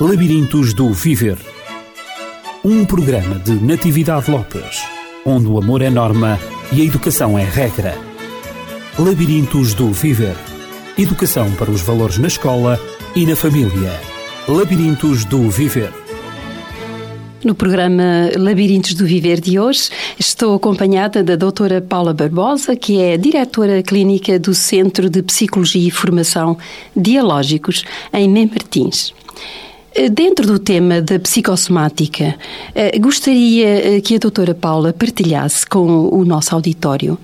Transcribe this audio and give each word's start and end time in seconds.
Labirintos 0.00 0.74
do 0.74 0.92
Viver. 0.92 1.38
Um 2.64 2.84
programa 2.84 3.38
de 3.38 3.52
Natividade 3.52 4.28
Lopes, 4.28 4.82
onde 5.24 5.46
o 5.46 5.56
amor 5.56 5.82
é 5.82 5.88
norma 5.88 6.36
e 6.72 6.82
a 6.82 6.84
educação 6.84 7.38
é 7.38 7.44
regra. 7.44 7.96
Labirintos 8.98 9.72
do 9.72 9.92
Viver. 9.92 10.34
Educação 10.98 11.48
para 11.52 11.70
os 11.70 11.80
valores 11.80 12.18
na 12.18 12.26
escola 12.26 12.76
e 13.14 13.24
na 13.24 13.36
família. 13.36 13.92
Labirintos 14.48 15.24
do 15.24 15.48
Viver. 15.48 15.92
No 17.44 17.54
programa 17.54 18.30
Labirintos 18.36 18.94
do 18.94 19.06
Viver 19.06 19.40
de 19.40 19.60
hoje, 19.60 19.90
estou 20.18 20.56
acompanhada 20.56 21.22
da 21.22 21.36
doutora 21.36 21.80
Paula 21.80 22.12
Barbosa, 22.12 22.74
que 22.74 23.00
é 23.00 23.16
diretora 23.16 23.80
clínica 23.80 24.40
do 24.40 24.54
Centro 24.54 25.08
de 25.08 25.22
Psicologia 25.22 25.86
e 25.86 25.90
Formação 25.92 26.58
Dialógicos 26.96 27.84
em 28.12 28.28
Mem 28.28 28.48
Martins. 28.48 29.14
Dentro 30.12 30.46
do 30.46 30.58
tema 30.58 31.00
da 31.00 31.20
psicossomática, 31.20 32.34
eh, 32.74 32.98
gostaria 32.98 33.96
eh, 33.96 34.00
que 34.00 34.16
a 34.16 34.18
doutora 34.18 34.52
Paula 34.52 34.92
partilhasse 34.92 35.64
com 35.64 36.08
o 36.08 36.24
nosso 36.24 36.52
auditório 36.52 37.16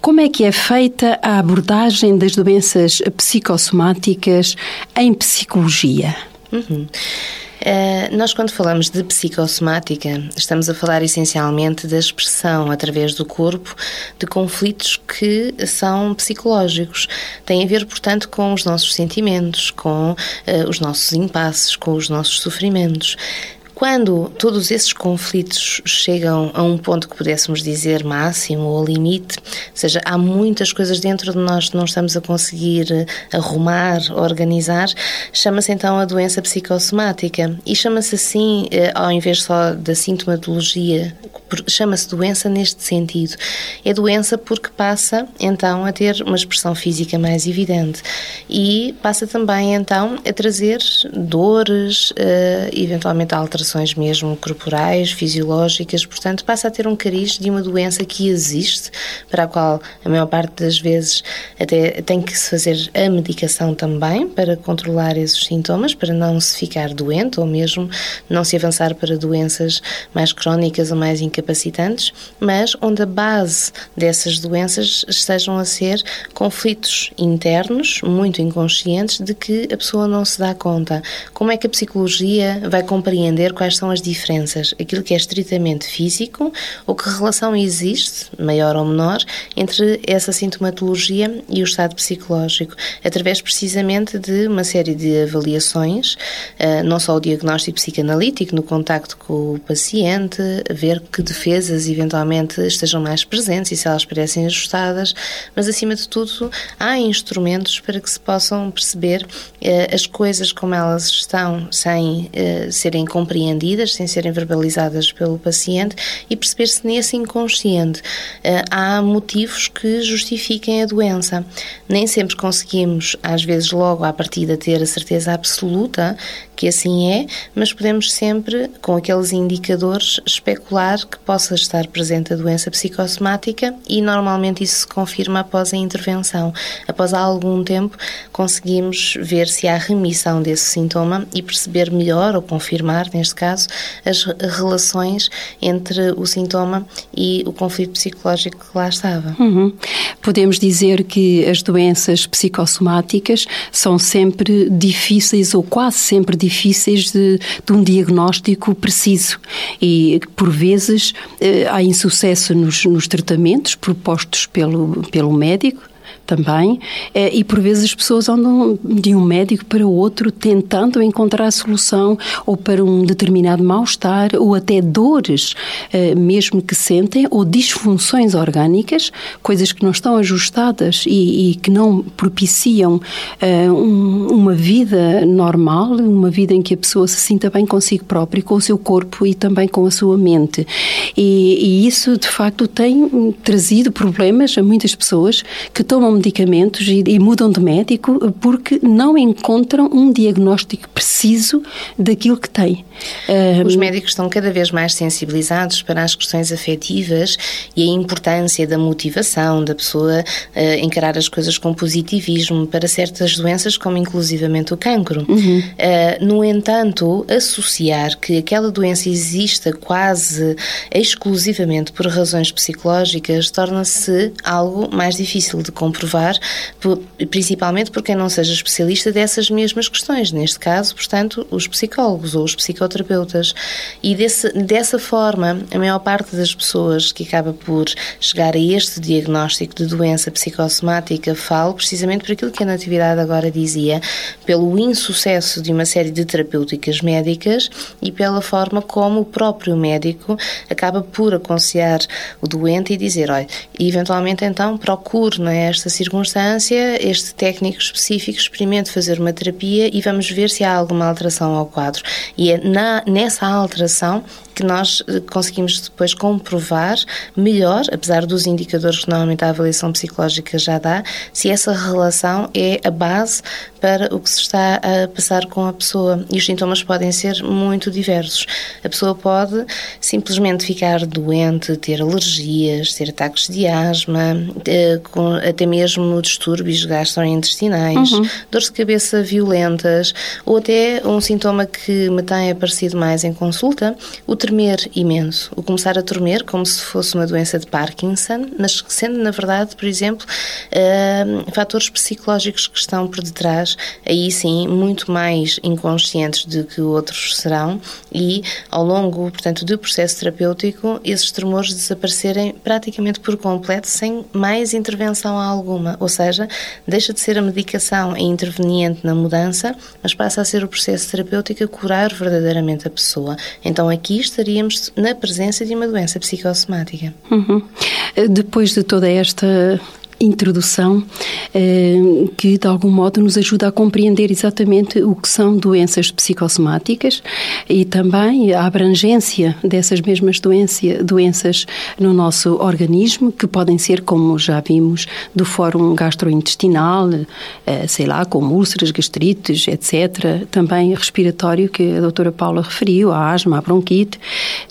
como 0.00 0.20
é 0.20 0.28
que 0.28 0.44
é 0.44 0.52
feita 0.52 1.18
a 1.22 1.38
abordagem 1.38 2.16
das 2.16 2.34
doenças 2.34 3.02
psicossomáticas 3.16 4.56
em 4.96 5.12
psicologia. 5.12 6.14
Uhum. 6.52 6.86
Uh, 7.68 8.16
nós, 8.16 8.32
quando 8.32 8.50
falamos 8.50 8.88
de 8.88 9.04
psicossomática, 9.04 10.08
estamos 10.34 10.70
a 10.70 10.74
falar 10.74 11.02
essencialmente 11.02 11.86
da 11.86 11.98
expressão 11.98 12.70
através 12.70 13.12
do 13.12 13.26
corpo 13.26 13.76
de 14.18 14.26
conflitos 14.26 14.96
que 14.96 15.54
são 15.66 16.14
psicológicos. 16.14 17.06
Tem 17.44 17.62
a 17.62 17.66
ver, 17.66 17.84
portanto, 17.84 18.30
com 18.30 18.54
os 18.54 18.64
nossos 18.64 18.94
sentimentos, 18.94 19.70
com 19.70 20.12
uh, 20.12 20.16
os 20.66 20.80
nossos 20.80 21.12
impasses, 21.12 21.76
com 21.76 21.92
os 21.92 22.08
nossos 22.08 22.40
sofrimentos. 22.40 23.16
Quando 23.78 24.28
todos 24.36 24.72
esses 24.72 24.92
conflitos 24.92 25.80
chegam 25.84 26.50
a 26.52 26.64
um 26.64 26.76
ponto 26.76 27.08
que 27.08 27.14
pudéssemos 27.14 27.62
dizer 27.62 28.02
máximo 28.02 28.64
ou 28.64 28.84
limite, 28.84 29.38
ou 29.38 29.44
seja, 29.72 30.00
há 30.04 30.18
muitas 30.18 30.72
coisas 30.72 30.98
dentro 30.98 31.30
de 31.30 31.38
nós 31.38 31.68
que 31.68 31.76
não 31.76 31.84
estamos 31.84 32.16
a 32.16 32.20
conseguir 32.20 33.06
arrumar, 33.32 34.00
organizar, 34.10 34.88
chama-se 35.32 35.70
então 35.70 35.96
a 35.96 36.04
doença 36.04 36.42
psicossomática. 36.42 37.56
E 37.64 37.76
chama-se 37.76 38.16
assim, 38.16 38.66
eh, 38.72 38.90
ao 38.96 39.12
invés 39.12 39.44
só 39.44 39.72
da 39.72 39.94
sintomatologia, 39.94 41.16
chama-se 41.68 42.08
doença 42.08 42.48
neste 42.48 42.82
sentido. 42.82 43.36
É 43.84 43.94
doença 43.94 44.36
porque 44.36 44.70
passa 44.76 45.28
então 45.38 45.84
a 45.84 45.92
ter 45.92 46.20
uma 46.26 46.34
expressão 46.34 46.74
física 46.74 47.16
mais 47.16 47.46
evidente 47.46 48.02
e 48.50 48.92
passa 49.00 49.24
também 49.24 49.76
então 49.76 50.18
a 50.28 50.32
trazer 50.32 50.80
dores, 51.12 52.12
eh, 52.16 52.70
eventualmente 52.72 53.36
alterações 53.36 53.67
alterações 53.68 53.94
mesmo 53.94 54.36
corporais, 54.36 55.12
fisiológicas, 55.12 56.06
portanto 56.06 56.44
passa 56.44 56.68
a 56.68 56.70
ter 56.70 56.86
um 56.86 56.96
cariz 56.96 57.38
de 57.38 57.50
uma 57.50 57.62
doença 57.62 58.04
que 58.04 58.28
existe, 58.28 58.90
para 59.30 59.44
a 59.44 59.46
qual 59.46 59.80
a 60.04 60.08
maior 60.08 60.26
parte 60.26 60.62
das 60.62 60.78
vezes 60.78 61.22
até 61.60 62.02
tem 62.02 62.22
que 62.22 62.36
se 62.36 62.50
fazer 62.50 62.90
a 62.94 63.10
medicação 63.10 63.74
também 63.74 64.26
para 64.26 64.56
controlar 64.56 65.16
esses 65.16 65.44
sintomas, 65.44 65.94
para 65.94 66.12
não 66.14 66.40
se 66.40 66.56
ficar 66.56 66.94
doente 66.94 67.38
ou 67.40 67.46
mesmo 67.46 67.90
não 68.28 68.42
se 68.42 68.56
avançar 68.56 68.94
para 68.94 69.16
doenças 69.16 69.82
mais 70.14 70.32
crónicas 70.32 70.90
ou 70.90 70.96
mais 70.96 71.20
incapacitantes, 71.20 72.12
mas 72.40 72.74
onde 72.80 73.02
a 73.02 73.06
base 73.06 73.72
dessas 73.96 74.38
doenças 74.38 75.04
estejam 75.08 75.58
a 75.58 75.64
ser 75.64 76.02
conflitos 76.32 77.10
internos, 77.18 78.00
muito 78.02 78.40
inconscientes, 78.40 79.20
de 79.20 79.34
que 79.34 79.68
a 79.72 79.76
pessoa 79.76 80.06
não 80.08 80.24
se 80.24 80.38
dá 80.38 80.54
conta. 80.54 81.02
Como 81.34 81.50
é 81.50 81.56
que 81.56 81.66
a 81.66 81.70
psicologia 81.70 82.62
vai 82.68 82.82
compreender 82.82 83.52
quais 83.58 83.76
são 83.76 83.90
as 83.90 84.00
diferenças, 84.00 84.72
aquilo 84.80 85.02
que 85.02 85.12
é 85.12 85.16
estritamente 85.16 85.84
físico, 85.84 86.52
ou 86.86 86.94
que 86.94 87.08
relação 87.10 87.56
existe, 87.56 88.30
maior 88.38 88.76
ou 88.76 88.84
menor, 88.84 89.18
entre 89.56 90.00
essa 90.06 90.30
sintomatologia 90.30 91.42
e 91.48 91.60
o 91.60 91.64
estado 91.64 91.96
psicológico, 91.96 92.76
através 93.04 93.42
precisamente 93.42 94.16
de 94.16 94.46
uma 94.46 94.62
série 94.62 94.94
de 94.94 95.22
avaliações, 95.22 96.16
eh, 96.56 96.84
não 96.84 97.00
só 97.00 97.16
o 97.16 97.20
diagnóstico 97.20 97.74
psicanalítico 97.74 98.54
no 98.54 98.62
contacto 98.62 99.16
com 99.16 99.54
o 99.54 99.58
paciente, 99.58 100.40
ver 100.70 101.02
que 101.12 101.20
defesas 101.20 101.88
eventualmente 101.88 102.60
estejam 102.64 103.02
mais 103.02 103.24
presentes 103.24 103.72
e 103.72 103.76
se 103.76 103.88
elas 103.88 104.04
parecem 104.04 104.46
ajustadas, 104.46 105.12
mas 105.56 105.66
acima 105.66 105.96
de 105.96 106.08
tudo 106.08 106.48
há 106.78 106.96
instrumentos 106.96 107.80
para 107.80 108.00
que 108.00 108.08
se 108.08 108.20
possam 108.20 108.70
perceber 108.70 109.26
eh, 109.60 109.92
as 109.92 110.06
coisas 110.06 110.52
como 110.52 110.76
elas 110.76 111.08
estão 111.08 111.66
sem 111.72 112.30
eh, 112.32 112.68
serem 112.70 113.04
compreendidas 113.04 113.47
compreendidas, 113.48 113.94
sem 113.94 114.06
serem 114.06 114.32
verbalizadas 114.32 115.10
pelo 115.12 115.38
paciente 115.38 115.96
e 116.28 116.36
perceber 116.36 116.66
se 116.66 116.86
nesse 116.86 117.16
inconsciente 117.16 118.00
uh, 118.00 118.64
há 118.70 119.00
motivos 119.00 119.68
que 119.68 120.02
justifiquem 120.02 120.82
a 120.82 120.86
doença. 120.86 121.44
Nem 121.88 122.06
sempre 122.06 122.36
conseguimos, 122.36 123.16
às 123.22 123.44
vezes, 123.44 123.70
logo 123.70 124.04
à 124.04 124.12
partida, 124.12 124.56
ter 124.56 124.82
a 124.82 124.86
certeza 124.86 125.32
absoluta 125.32 126.16
que 126.58 126.66
assim 126.66 127.08
é, 127.12 127.26
mas 127.54 127.72
podemos 127.72 128.12
sempre, 128.12 128.68
com 128.82 128.96
aqueles 128.96 129.32
indicadores, 129.32 130.18
especular 130.26 130.98
que 131.06 131.16
possa 131.20 131.54
estar 131.54 131.86
presente 131.86 132.32
a 132.32 132.36
doença 132.36 132.68
psicossomática 132.68 133.72
e 133.88 134.02
normalmente 134.02 134.64
isso 134.64 134.80
se 134.80 134.86
confirma 134.88 135.38
após 135.38 135.72
a 135.72 135.76
intervenção. 135.76 136.52
Após 136.88 137.14
algum 137.14 137.62
tempo, 137.62 137.96
conseguimos 138.32 139.16
ver 139.20 139.46
se 139.46 139.68
há 139.68 139.76
remissão 139.76 140.42
desse 140.42 140.64
sintoma 140.64 141.24
e 141.32 141.42
perceber 141.42 141.92
melhor 141.92 142.34
ou 142.34 142.42
confirmar, 142.42 143.08
neste 143.14 143.36
caso, 143.36 143.68
as 144.04 144.24
relações 144.24 145.30
entre 145.62 146.10
o 146.16 146.26
sintoma 146.26 146.84
e 147.16 147.44
o 147.46 147.52
conflito 147.52 147.92
psicológico 147.92 148.66
que 148.72 148.76
lá 148.76 148.88
estava. 148.88 149.36
Uhum. 149.38 149.72
Podemos 150.20 150.58
dizer 150.58 151.04
que 151.04 151.46
as 151.46 151.62
doenças 151.62 152.26
psicossomáticas 152.26 153.46
são 153.70 153.96
sempre 153.96 154.68
difíceis 154.68 155.54
ou 155.54 155.62
quase 155.62 155.98
sempre 155.98 156.36
difíceis 156.36 156.47
difíceis 156.48 157.12
de, 157.12 157.38
de 157.64 157.72
um 157.72 157.82
diagnóstico 157.82 158.74
preciso. 158.74 159.38
E, 159.80 160.20
por 160.34 160.50
vezes, 160.50 161.12
eh, 161.40 161.66
há 161.70 161.82
insucesso 161.82 162.54
nos, 162.54 162.84
nos 162.84 163.06
tratamentos 163.06 163.74
propostos 163.74 164.46
pelo, 164.46 165.02
pelo 165.10 165.32
médico 165.32 165.82
também, 166.28 166.78
eh, 167.14 167.34
e 167.34 167.42
por 167.42 167.58
vezes 167.58 167.84
as 167.84 167.94
pessoas 167.94 168.28
andam 168.28 168.78
de 168.84 169.14
um 169.14 169.24
médico 169.24 169.64
para 169.64 169.86
outro 169.86 170.30
tentando 170.30 171.02
encontrar 171.02 171.46
a 171.46 171.50
solução 171.50 172.18
ou 172.44 172.54
para 172.54 172.84
um 172.84 173.02
determinado 173.02 173.64
mal-estar 173.64 174.32
ou 174.38 174.54
até 174.54 174.82
dores 174.82 175.54
eh, 175.90 176.14
mesmo 176.14 176.60
que 176.60 176.74
sentem 176.74 177.26
ou 177.30 177.46
disfunções 177.46 178.34
orgânicas, 178.34 179.10
coisas 179.42 179.72
que 179.72 179.82
não 179.82 179.90
estão 179.90 180.16
ajustadas 180.16 181.04
e, 181.06 181.52
e 181.52 181.54
que 181.54 181.70
não 181.70 182.02
propiciam 182.02 183.00
um, 183.42 184.26
uma 184.26 184.54
vida 184.54 185.24
normal, 185.24 185.92
uma 185.92 186.28
vida 186.28 186.52
em 186.52 186.60
que 186.60 186.74
a 186.74 186.76
pessoa 186.76 187.08
se 187.08 187.16
sinta 187.16 187.48
bem 187.48 187.64
consigo 187.64 188.04
própria, 188.04 188.42
com 188.42 188.54
o 188.54 188.60
seu 188.60 188.76
corpo 188.76 189.26
e 189.26 189.34
também 189.34 189.66
com 189.66 189.86
a 189.86 189.90
sua 189.90 190.18
mente. 190.18 190.66
E, 191.16 191.84
e 191.84 191.86
isso, 191.86 192.18
de 192.18 192.28
facto, 192.28 192.68
tem 192.68 193.32
trazido 193.42 193.90
problemas 193.90 194.58
a 194.58 194.62
muitas 194.62 194.94
pessoas 194.94 195.42
que 195.72 195.82
tomam 195.82 196.17
medicamentos 196.18 196.86
e, 196.86 197.02
e, 197.06 197.18
mudam 197.18 197.50
de 197.50 197.60
médico 197.60 198.32
porque 198.40 198.78
não 198.82 199.16
encontram 199.16 199.88
um 199.92 200.12
diagnóstico 200.12 200.88
preciso 200.90 201.62
daquilo 201.98 202.36
que 202.36 202.50
têm. 202.50 202.84
Os 203.64 203.76
médicos 203.76 204.10
estão 204.10 204.28
cada 204.28 204.50
vez 204.50 204.70
mais 204.70 204.94
sensibilizados 204.94 205.82
para 205.82 206.02
as 206.02 206.14
questões 206.14 206.52
afetivas 206.52 207.36
e 207.76 207.82
a 207.82 207.86
importância 207.86 208.66
da 208.66 208.76
motivação, 208.76 209.64
da 209.64 209.74
pessoa 209.74 210.20
uh, 210.20 210.60
encarar 210.84 211.16
as 211.16 211.28
coisas 211.28 211.56
com 211.58 211.72
positivismo 211.72 212.66
para 212.66 212.88
certas 212.88 213.36
doenças, 213.36 213.76
como 213.76 213.96
inclusivamente 213.96 214.74
o 214.74 214.76
cancro. 214.76 215.24
Uhum. 215.28 215.58
Uh, 215.60 216.24
no 216.24 216.44
entanto, 216.44 217.24
associar 217.28 218.18
que 218.18 218.38
aquela 218.38 218.70
doença 218.70 219.08
exista 219.08 219.72
quase 219.72 220.56
exclusivamente 220.92 221.92
por 221.92 222.06
razões 222.06 222.50
psicológicas 222.50 223.50
torna-se 223.50 224.32
algo 224.42 224.94
mais 224.94 225.16
difícil 225.16 225.62
de 225.62 225.70
comprovar 225.70 226.07
principalmente 227.30 227.90
por 227.90 228.02
quem 228.02 228.14
não 228.14 228.28
seja 228.28 228.52
especialista 228.52 229.12
dessas 229.12 229.50
mesmas 229.50 229.88
questões, 229.88 230.32
neste 230.32 230.58
caso, 230.58 230.94
portanto, 230.94 231.46
os 231.50 231.66
psicólogos 231.66 232.34
ou 232.34 232.44
os 232.44 232.54
psicoterapeutas. 232.54 233.54
E 234.02 234.14
desse, 234.14 234.50
dessa 234.52 234.98
forma, 234.98 235.60
a 235.72 235.78
maior 235.78 235.98
parte 235.98 236.34
das 236.36 236.54
pessoas 236.54 237.12
que 237.12 237.24
acaba 237.24 237.52
por 237.52 237.86
chegar 238.20 238.54
a 238.54 238.58
este 238.58 239.00
diagnóstico 239.00 239.74
de 239.74 239.86
doença 239.86 240.30
psicossomática 240.30 241.34
fala 241.34 241.74
precisamente 241.74 242.24
por 242.24 242.32
aquilo 242.32 242.50
que 242.50 242.62
a 242.62 242.66
Natividade 242.66 243.20
agora 243.20 243.50
dizia, 243.50 244.00
pelo 244.44 244.78
insucesso 244.78 245.62
de 245.62 245.72
uma 245.72 245.84
série 245.84 246.10
de 246.10 246.24
terapêuticas 246.24 247.00
médicas 247.00 247.70
e 248.00 248.10
pela 248.12 248.40
forma 248.40 248.82
como 248.82 249.20
o 249.20 249.24
próprio 249.24 249.76
médico 249.76 250.36
acaba 250.70 251.02
por 251.02 251.34
aconselhar 251.34 252.00
o 252.40 252.46
doente 252.46 252.92
e 252.92 252.96
dizer, 252.96 253.30
olha, 253.30 253.46
eventualmente 253.78 254.44
então 254.44 254.76
procure 254.76 255.40
nesta 255.40 255.88
é, 255.88 255.90
circunstância 255.98 256.98
este 257.06 257.34
técnico 257.34 257.78
específico, 257.78 258.38
experimente 258.38 258.90
fazer 258.90 259.20
uma 259.20 259.32
terapia 259.32 259.90
e 259.92 260.00
vamos 260.00 260.30
ver 260.30 260.48
se 260.48 260.64
há 260.64 260.74
alguma 260.74 261.06
alteração 261.06 261.54
ao 261.54 261.66
quadro. 261.66 262.02
E 262.36 262.52
é 262.52 262.58
na, 262.58 263.02
nessa 263.06 263.46
alteração 263.46 264.24
que 264.54 264.64
nós 264.64 265.02
eh, 265.06 265.20
conseguimos 265.20 265.80
depois 265.80 266.12
comprovar 266.14 266.96
melhor, 267.36 267.82
apesar 267.92 268.26
dos 268.26 268.44
indicadores 268.44 269.04
que 269.04 269.10
normalmente 269.10 269.44
a 269.44 269.50
avaliação 269.50 269.92
psicológica 269.92 270.58
já 270.58 270.78
dá, 270.78 271.04
se 271.32 271.48
essa 271.48 271.72
relação 271.72 272.50
é 272.52 272.80
a 272.82 272.90
base 272.90 273.40
para 273.78 274.14
o 274.14 274.20
que 274.20 274.30
se 274.30 274.40
está 274.40 274.76
a 274.76 275.08
passar 275.08 275.46
com 275.46 275.66
a 275.66 275.72
pessoa. 275.72 276.24
E 276.30 276.38
os 276.38 276.44
sintomas 276.44 276.82
podem 276.82 277.12
ser 277.12 277.42
muito 277.42 277.90
diversos. 277.90 278.46
A 278.84 278.88
pessoa 278.88 279.14
pode 279.14 279.64
simplesmente 280.00 280.66
ficar 280.66 281.04
doente, 281.06 281.76
ter 281.76 282.02
alergias, 282.02 282.94
ter 282.94 283.10
ataques 283.10 283.48
de 283.48 283.66
asma, 283.66 284.36
eh, 284.66 285.00
até 285.48 285.66
mesmo 285.66 286.20
distúrbios 286.20 286.84
gastrointestinais, 286.84 288.12
uhum. 288.12 288.28
dores 288.50 288.68
de 288.68 288.72
cabeça 288.72 289.22
violentas, 289.22 290.12
ou 290.44 290.56
até 290.58 291.02
um 291.04 291.20
sintoma 291.20 291.66
que 291.66 292.10
me 292.10 292.22
tem 292.22 292.50
aparecido 292.50 292.96
mais 292.96 293.24
em 293.24 293.32
consulta, 293.32 293.96
o 294.26 294.36
tremer 294.36 294.90
imenso, 294.94 295.50
o 295.56 295.62
começar 295.62 295.98
a 295.98 296.02
tremer 296.02 296.44
como 296.44 296.64
se 296.64 296.82
fosse 296.82 297.14
uma 297.14 297.26
doença 297.26 297.58
de 297.58 297.66
Parkinson, 297.66 298.46
mas 298.58 298.84
sendo 298.88 299.18
na 299.18 299.30
verdade, 299.30 299.76
por 299.76 299.86
exemplo, 299.86 300.26
uh, 300.26 301.52
fatores 301.52 301.88
psicológicos 301.88 302.66
que 302.66 302.78
estão 302.78 303.06
por 303.06 303.22
detrás, 303.22 303.67
aí 304.06 304.30
sim, 304.30 304.66
muito 304.68 305.10
mais 305.10 305.58
inconscientes 305.62 306.44
do 306.44 306.64
que 306.64 306.80
outros 306.80 307.36
serão 307.36 307.80
e 308.12 308.42
ao 308.70 308.84
longo, 308.84 309.30
portanto, 309.30 309.64
do 309.64 309.78
processo 309.78 310.18
terapêutico, 310.18 311.00
esses 311.04 311.30
tremores 311.30 311.74
desaparecerem 311.74 312.54
praticamente 312.62 313.20
por 313.20 313.36
completo 313.36 313.88
sem 313.88 314.24
mais 314.32 314.74
intervenção 314.74 315.38
alguma, 315.38 315.96
ou 316.00 316.08
seja, 316.08 316.48
deixa 316.86 317.12
de 317.12 317.20
ser 317.20 317.38
a 317.38 317.42
medicação 317.42 318.12
a 318.12 318.20
interveniente 318.20 319.00
na 319.04 319.14
mudança, 319.14 319.74
mas 320.02 320.14
passa 320.14 320.40
a 320.40 320.44
ser 320.44 320.64
o 320.64 320.68
processo 320.68 321.10
terapêutico 321.10 321.64
a 321.64 321.68
curar 321.68 322.12
verdadeiramente 322.12 322.86
a 322.86 322.90
pessoa. 322.90 323.36
Então 323.64 323.88
aqui 323.88 324.18
estaríamos 324.18 324.92
na 324.96 325.14
presença 325.14 325.64
de 325.64 325.74
uma 325.74 325.86
doença 325.86 326.18
psicossomática. 326.20 327.12
Uhum. 327.30 327.62
Depois 328.28 328.72
de 328.74 328.82
toda 328.82 329.08
esta 329.08 329.80
introdução 330.20 331.02
eh, 331.54 331.96
que 332.36 332.58
de 332.58 332.66
algum 332.66 332.90
modo 332.90 333.20
nos 333.20 333.36
ajuda 333.38 333.68
a 333.68 333.72
compreender 333.72 334.30
exatamente 334.30 335.02
o 335.02 335.14
que 335.14 335.28
são 335.28 335.56
doenças 335.56 336.10
psicossomáticas 336.10 337.22
e 337.68 337.84
também 337.84 338.52
a 338.52 338.64
abrangência 338.64 339.56
dessas 339.62 340.00
mesmas 340.00 340.40
doença, 340.40 341.02
doenças 341.02 341.66
no 341.98 342.12
nosso 342.12 342.54
organismo, 342.56 343.30
que 343.30 343.46
podem 343.46 343.78
ser, 343.78 344.02
como 344.02 344.38
já 344.38 344.60
vimos, 344.60 345.06
do 345.34 345.44
fórum 345.44 345.94
gastrointestinal, 345.94 347.10
eh, 347.66 347.86
sei 347.86 348.06
lá, 348.06 348.24
como 348.24 348.54
úlceras, 348.54 348.90
gastrites, 348.90 349.68
etc. 349.68 350.46
Também 350.50 350.94
respiratório, 350.94 351.68
que 351.68 351.96
a 351.96 352.00
doutora 352.00 352.32
Paula 352.32 352.62
referiu, 352.62 353.12
a 353.12 353.32
asma, 353.32 353.58
a 353.58 353.60
bronquite, 353.60 354.18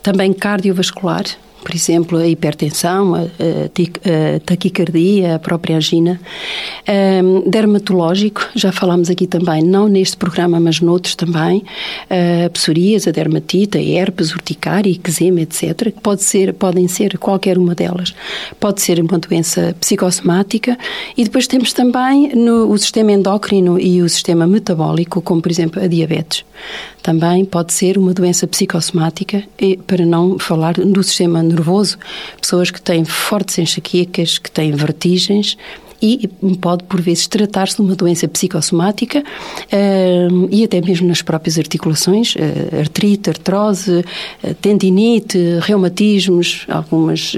também 0.01 0.33
cardiovascular, 0.33 1.25
por 1.67 1.75
exemplo, 1.75 2.17
a 2.17 2.25
hipertensão, 2.25 3.13
a, 3.13 3.23
a 3.23 4.39
taquicardia, 4.45 5.35
a 5.35 5.39
própria 5.39 5.75
angina. 5.75 6.17
Um, 6.87 7.41
dermatológico, 7.49 8.47
já 8.55 8.71
falámos 8.71 9.09
aqui 9.09 9.27
também, 9.27 9.61
não 9.61 9.89
neste 9.89 10.15
programa, 10.15 10.61
mas 10.61 10.79
noutros 10.79 11.13
também, 11.13 11.65
a 12.09 12.49
psoríase, 12.51 13.09
a 13.09 13.11
dermatite, 13.11 13.77
a 13.77 13.81
herpes, 13.81 14.31
urticária, 14.31 14.89
eczema, 14.89 15.41
etc., 15.41 15.91
que 15.91 15.99
pode 16.01 16.23
ser, 16.23 16.53
podem 16.53 16.87
ser 16.87 17.17
qualquer 17.17 17.57
uma 17.57 17.75
delas. 17.75 18.15
Pode 18.61 18.81
ser 18.81 19.01
uma 19.01 19.19
doença 19.19 19.75
psicossomática 19.77 20.77
e 21.17 21.25
depois 21.25 21.47
temos 21.47 21.73
também 21.73 22.33
no, 22.33 22.71
o 22.71 22.77
sistema 22.77 23.11
endócrino 23.11 23.77
e 23.77 24.01
o 24.01 24.07
sistema 24.07 24.47
metabólico, 24.47 25.21
como 25.21 25.41
por 25.41 25.51
exemplo 25.51 25.83
a 25.83 25.87
diabetes. 25.87 26.45
Também 27.07 27.45
pode 27.45 27.71
ser 27.71 27.97
uma 27.97 28.13
doença 28.13 28.45
psicossomática, 28.45 29.41
e, 29.57 29.77
para 29.77 30.05
não 30.05 30.37
falar 30.37 30.73
do 30.73 31.01
sistema 31.01 31.41
nervoso, 31.41 31.97
pessoas 32.41 32.69
que 32.69 32.81
têm 32.81 33.05
fortes 33.05 33.57
enxaquecas, 33.59 34.37
que 34.37 34.51
têm 34.51 34.73
vertigens, 34.73 35.57
e 36.01 36.27
pode, 36.61 36.83
por 36.83 37.01
vezes, 37.01 37.27
tratar-se 37.27 37.75
de 37.75 37.81
uma 37.81 37.95
doença 37.95 38.27
psicossomática 38.27 39.19
uh, 39.19 40.47
e 40.51 40.63
até 40.63 40.79
mesmo 40.81 41.07
nas 41.07 41.21
próprias 41.21 41.57
articulações, 41.57 42.35
uh, 42.35 42.79
artrite, 42.79 43.29
artrose, 43.29 44.03
uh, 44.43 44.53
tendinite, 44.55 45.37
reumatismos, 45.61 46.65
algumas, 46.67 47.35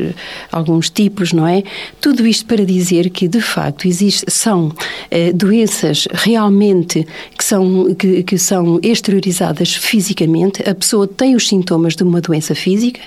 alguns 0.51 0.89
tipos, 0.89 1.31
não 1.31 1.47
é? 1.47 1.63
Tudo 2.01 2.27
isto 2.27 2.45
para 2.45 2.65
dizer 2.65 3.09
que, 3.09 3.27
de 3.27 3.41
facto, 3.41 3.87
existe, 3.87 4.25
são 4.29 4.71
doenças 5.33 6.07
realmente 6.11 7.05
que 7.37 7.43
são, 7.43 7.93
que, 7.95 8.23
que 8.23 8.37
são 8.37 8.79
exteriorizadas 8.83 9.75
fisicamente, 9.75 10.67
a 10.67 10.75
pessoa 10.75 11.07
tem 11.07 11.35
os 11.35 11.47
sintomas 11.47 11.95
de 11.95 12.03
uma 12.03 12.21
doença 12.21 12.53
física, 12.53 13.01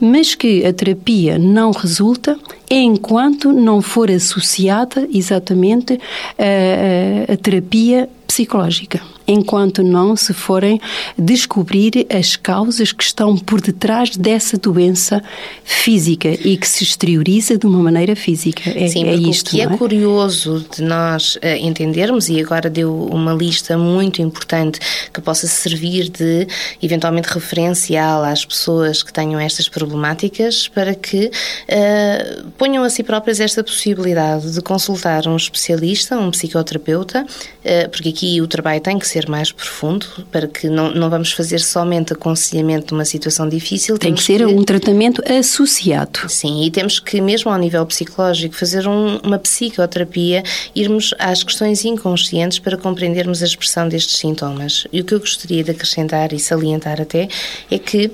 mas 0.00 0.34
que 0.34 0.64
a 0.64 0.72
terapia 0.72 1.38
não 1.38 1.70
resulta 1.70 2.38
enquanto 2.70 3.52
não 3.52 3.80
for 3.80 4.10
associada 4.10 5.08
exatamente 5.12 5.98
a, 6.38 7.36
terapia 7.36 8.08
psicológica 8.26 9.15
enquanto 9.26 9.82
não 9.82 10.16
se 10.16 10.32
forem 10.32 10.80
descobrir 11.18 12.06
as 12.10 12.36
causas 12.36 12.92
que 12.92 13.02
estão 13.02 13.36
por 13.36 13.60
detrás 13.60 14.16
dessa 14.16 14.56
doença 14.56 15.22
física 15.64 16.28
e 16.28 16.56
que 16.56 16.68
se 16.68 16.84
exterioriza 16.84 17.58
de 17.58 17.66
uma 17.66 17.82
maneira 17.82 18.14
física. 18.14 18.70
É, 18.70 18.88
Sim, 18.88 19.04
é 19.04 19.14
isto. 19.14 19.48
O 19.48 19.50
que 19.50 19.60
é, 19.60 19.64
é, 19.64 19.68
curioso 19.68 20.64
de 20.74 20.82
nós 20.82 21.36
uh, 21.36 21.40
entendermos, 21.60 22.28
e 22.28 22.40
agora 22.40 22.70
deu 22.70 23.06
uma 23.06 23.32
lista 23.32 23.76
muito 23.76 24.22
importante 24.22 24.78
que 25.12 25.20
possa 25.20 25.46
servir 25.46 26.08
de 26.08 26.46
eventualmente 26.82 27.28
referencial 27.28 28.24
às 28.24 28.44
pessoas 28.44 29.02
que 29.02 29.12
tenham 29.12 29.40
estas 29.40 29.68
problemáticas 29.68 30.68
para 30.68 30.94
que 30.94 31.26
uh, 31.26 32.50
ponham 32.58 32.84
a 32.84 32.90
si 32.90 33.02
próprias 33.02 33.40
esta 33.40 33.62
possibilidade 33.62 34.52
de 34.52 34.60
consultar 34.60 35.26
um 35.26 35.36
especialista, 35.36 36.16
um 36.16 36.30
psicoterapeuta, 36.30 37.24
uh, 37.24 37.90
porque 37.90 38.10
aqui 38.10 38.40
o 38.40 38.46
trabalho 38.46 38.80
tem 38.80 38.98
que 38.98 39.06
ser 39.06 39.15
ser 39.16 39.28
mais 39.30 39.50
profundo, 39.50 40.06
para 40.30 40.46
que 40.46 40.68
não, 40.68 40.90
não 40.90 41.08
vamos 41.08 41.32
fazer 41.32 41.58
somente 41.60 42.12
aconselhamento 42.12 42.88
de 42.88 42.92
uma 42.92 43.04
situação 43.04 43.48
difícil. 43.48 43.96
Tem 43.96 44.14
que 44.14 44.22
ser 44.22 44.38
que, 44.38 44.44
um 44.44 44.62
tratamento 44.62 45.22
associado. 45.26 46.28
Sim, 46.28 46.64
e 46.64 46.70
temos 46.70 47.00
que, 47.00 47.18
mesmo 47.20 47.50
ao 47.50 47.58
nível 47.58 47.86
psicológico, 47.86 48.54
fazer 48.54 48.86
um, 48.86 49.16
uma 49.18 49.38
psicoterapia, 49.38 50.42
irmos 50.74 51.14
às 51.18 51.42
questões 51.42 51.84
inconscientes 51.84 52.58
para 52.58 52.76
compreendermos 52.76 53.42
a 53.42 53.46
expressão 53.46 53.88
destes 53.88 54.18
sintomas. 54.18 54.86
E 54.92 55.00
o 55.00 55.04
que 55.04 55.14
eu 55.14 55.20
gostaria 55.20 55.64
de 55.64 55.70
acrescentar 55.70 56.34
e 56.34 56.38
salientar 56.38 57.00
até 57.00 57.28
é 57.70 57.78
que 57.78 58.10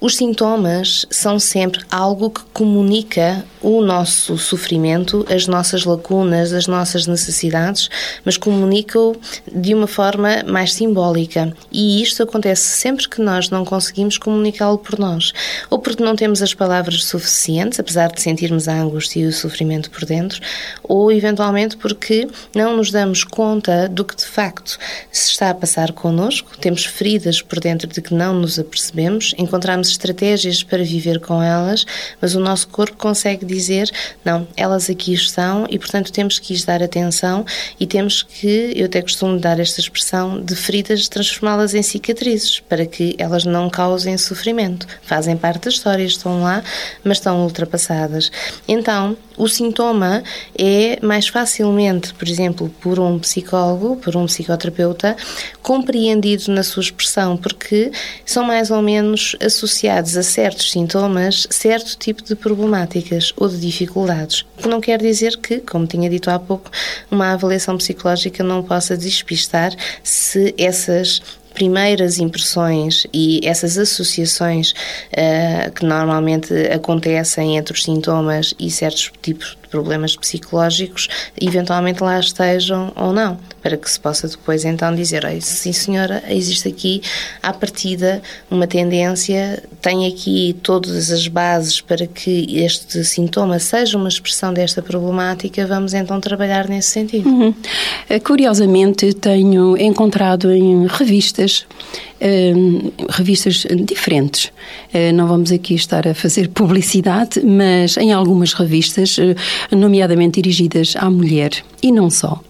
os 0.00 0.16
sintomas 0.16 1.06
são 1.10 1.38
sempre 1.38 1.80
algo 1.90 2.30
que 2.30 2.42
comunica 2.52 3.44
o 3.66 3.82
nosso 3.82 4.38
sofrimento, 4.38 5.26
as 5.28 5.48
nossas 5.48 5.84
lacunas, 5.84 6.52
as 6.52 6.68
nossas 6.68 7.08
necessidades, 7.08 7.90
mas 8.24 8.36
comunica-o 8.36 9.16
de 9.52 9.74
uma 9.74 9.88
forma 9.88 10.44
mais 10.46 10.72
simbólica. 10.72 11.52
E 11.72 12.00
isto 12.00 12.22
acontece 12.22 12.62
sempre 12.62 13.08
que 13.08 13.20
nós 13.20 13.50
não 13.50 13.64
conseguimos 13.64 14.18
comunicá-lo 14.18 14.78
por 14.78 15.00
nós, 15.00 15.32
ou 15.68 15.80
porque 15.80 16.04
não 16.04 16.14
temos 16.14 16.42
as 16.42 16.54
palavras 16.54 17.04
suficientes, 17.06 17.80
apesar 17.80 18.12
de 18.12 18.22
sentirmos 18.22 18.68
a 18.68 18.72
angústia 18.72 19.22
e 19.22 19.26
o 19.26 19.32
sofrimento 19.32 19.90
por 19.90 20.04
dentro, 20.04 20.40
ou 20.84 21.10
eventualmente 21.10 21.76
porque 21.76 22.28
não 22.54 22.76
nos 22.76 22.92
damos 22.92 23.24
conta 23.24 23.88
do 23.88 24.04
que 24.04 24.14
de 24.14 24.26
facto 24.26 24.78
se 25.10 25.32
está 25.32 25.50
a 25.50 25.54
passar 25.54 25.90
connosco, 25.90 26.56
temos 26.60 26.84
feridas 26.84 27.42
por 27.42 27.58
dentro 27.58 27.88
de 27.88 28.00
que 28.00 28.14
não 28.14 28.32
nos 28.32 28.60
apercebemos, 28.60 29.34
encontramos 29.36 29.88
estratégias 29.88 30.62
para 30.62 30.84
viver 30.84 31.18
com 31.18 31.42
elas, 31.42 31.84
mas 32.20 32.36
o 32.36 32.40
nosso 32.40 32.68
corpo 32.68 32.96
consegue 32.96 33.44
dizer: 33.56 33.90
não, 34.24 34.46
elas 34.56 34.90
aqui 34.90 35.12
estão 35.12 35.66
e, 35.70 35.78
portanto, 35.78 36.12
temos 36.12 36.38
que 36.38 36.52
lhes 36.52 36.64
dar 36.64 36.82
atenção 36.82 37.44
e 37.78 37.86
temos 37.86 38.22
que, 38.22 38.72
eu 38.76 38.86
até 38.86 39.02
costumo 39.02 39.38
dar 39.38 39.58
esta 39.58 39.80
expressão, 39.80 40.40
de 40.40 40.54
feridas, 40.54 41.08
transformá-las 41.08 41.74
em 41.74 41.82
cicatrizes, 41.82 42.60
para 42.60 42.86
que 42.86 43.14
elas 43.18 43.44
não 43.44 43.68
causem 43.70 44.16
sofrimento. 44.18 44.86
Fazem 45.02 45.36
parte 45.36 45.64
da 45.64 45.70
história, 45.70 46.04
estão 46.04 46.42
lá, 46.42 46.62
mas 47.02 47.18
estão 47.18 47.42
ultrapassadas. 47.42 48.30
Então, 48.68 49.16
o 49.36 49.48
sintoma 49.48 50.22
é 50.58 50.98
mais 51.02 51.28
facilmente, 51.28 52.14
por 52.14 52.28
exemplo, 52.28 52.68
por 52.80 52.98
um 52.98 53.18
psicólogo, 53.18 53.96
por 53.96 54.16
um 54.16 54.26
psicoterapeuta, 54.26 55.16
compreendido 55.62 56.50
na 56.52 56.62
sua 56.62 56.82
expressão, 56.82 57.36
porque 57.36 57.90
são 58.24 58.44
mais 58.44 58.70
ou 58.70 58.80
menos 58.80 59.36
associados 59.40 60.16
a 60.16 60.22
certos 60.22 60.70
sintomas 60.70 61.46
certo 61.50 61.96
tipo 61.98 62.22
de 62.22 62.34
problemáticas. 62.34 63.32
Ou 63.36 63.48
de 63.48 63.60
dificuldades. 63.60 64.44
O 64.58 64.62
que 64.62 64.68
não 64.68 64.80
quer 64.80 65.00
dizer 65.00 65.36
que, 65.36 65.58
como 65.60 65.86
tinha 65.86 66.08
dito 66.08 66.30
há 66.30 66.38
pouco, 66.38 66.70
uma 67.10 67.32
avaliação 67.32 67.76
psicológica 67.76 68.42
não 68.42 68.62
possa 68.62 68.96
despistar 68.96 69.74
se 70.02 70.54
essas 70.56 71.20
primeiras 71.56 72.18
impressões 72.18 73.06
e 73.14 73.40
essas 73.42 73.78
associações 73.78 74.72
uh, 74.72 75.70
que 75.72 75.86
normalmente 75.86 76.52
acontecem 76.70 77.56
entre 77.56 77.72
os 77.72 77.82
sintomas 77.82 78.54
e 78.58 78.70
certos 78.70 79.10
tipos 79.22 79.56
problemas 79.76 80.16
psicológicos, 80.16 81.06
eventualmente 81.38 82.02
lá 82.02 82.18
estejam 82.18 82.90
ou 82.96 83.12
não, 83.12 83.38
para 83.62 83.76
que 83.76 83.90
se 83.90 84.00
possa 84.00 84.26
depois 84.26 84.64
então 84.64 84.94
dizer, 84.94 85.22
sim 85.42 85.70
senhora, 85.70 86.22
existe 86.30 86.66
aqui 86.66 87.02
à 87.42 87.52
partida 87.52 88.22
uma 88.50 88.66
tendência, 88.66 89.62
tem 89.82 90.06
aqui 90.06 90.56
todas 90.62 91.10
as 91.10 91.28
bases 91.28 91.82
para 91.82 92.06
que 92.06 92.58
este 92.58 93.04
sintoma 93.04 93.58
seja 93.58 93.98
uma 93.98 94.08
expressão 94.08 94.54
desta 94.54 94.80
problemática, 94.80 95.66
vamos 95.66 95.92
então 95.92 96.18
trabalhar 96.22 96.68
nesse 96.68 96.88
sentido. 96.88 97.28
Uhum. 97.28 97.54
Eh, 98.08 98.18
curiosamente, 98.18 99.12
tenho 99.12 99.76
encontrado 99.76 100.50
em 100.50 100.86
revistas 100.86 101.66
Hum, 102.18 102.92
revistas 103.10 103.66
diferentes. 103.84 104.46
Uh, 104.46 105.12
não 105.12 105.28
vamos 105.28 105.52
aqui 105.52 105.74
estar 105.74 106.08
a 106.08 106.14
fazer 106.14 106.48
publicidade, 106.56 107.42
mas 107.44 107.98
em 107.98 108.10
algumas 108.10 108.54
revistas, 108.54 109.18
uh, 109.18 109.36
nomeadamente 109.70 110.40
dirigidas 110.40 110.94
à 110.96 111.10
mulher 111.10 111.50
e 111.82 111.90
não 111.92 112.10
só. 112.10 112.40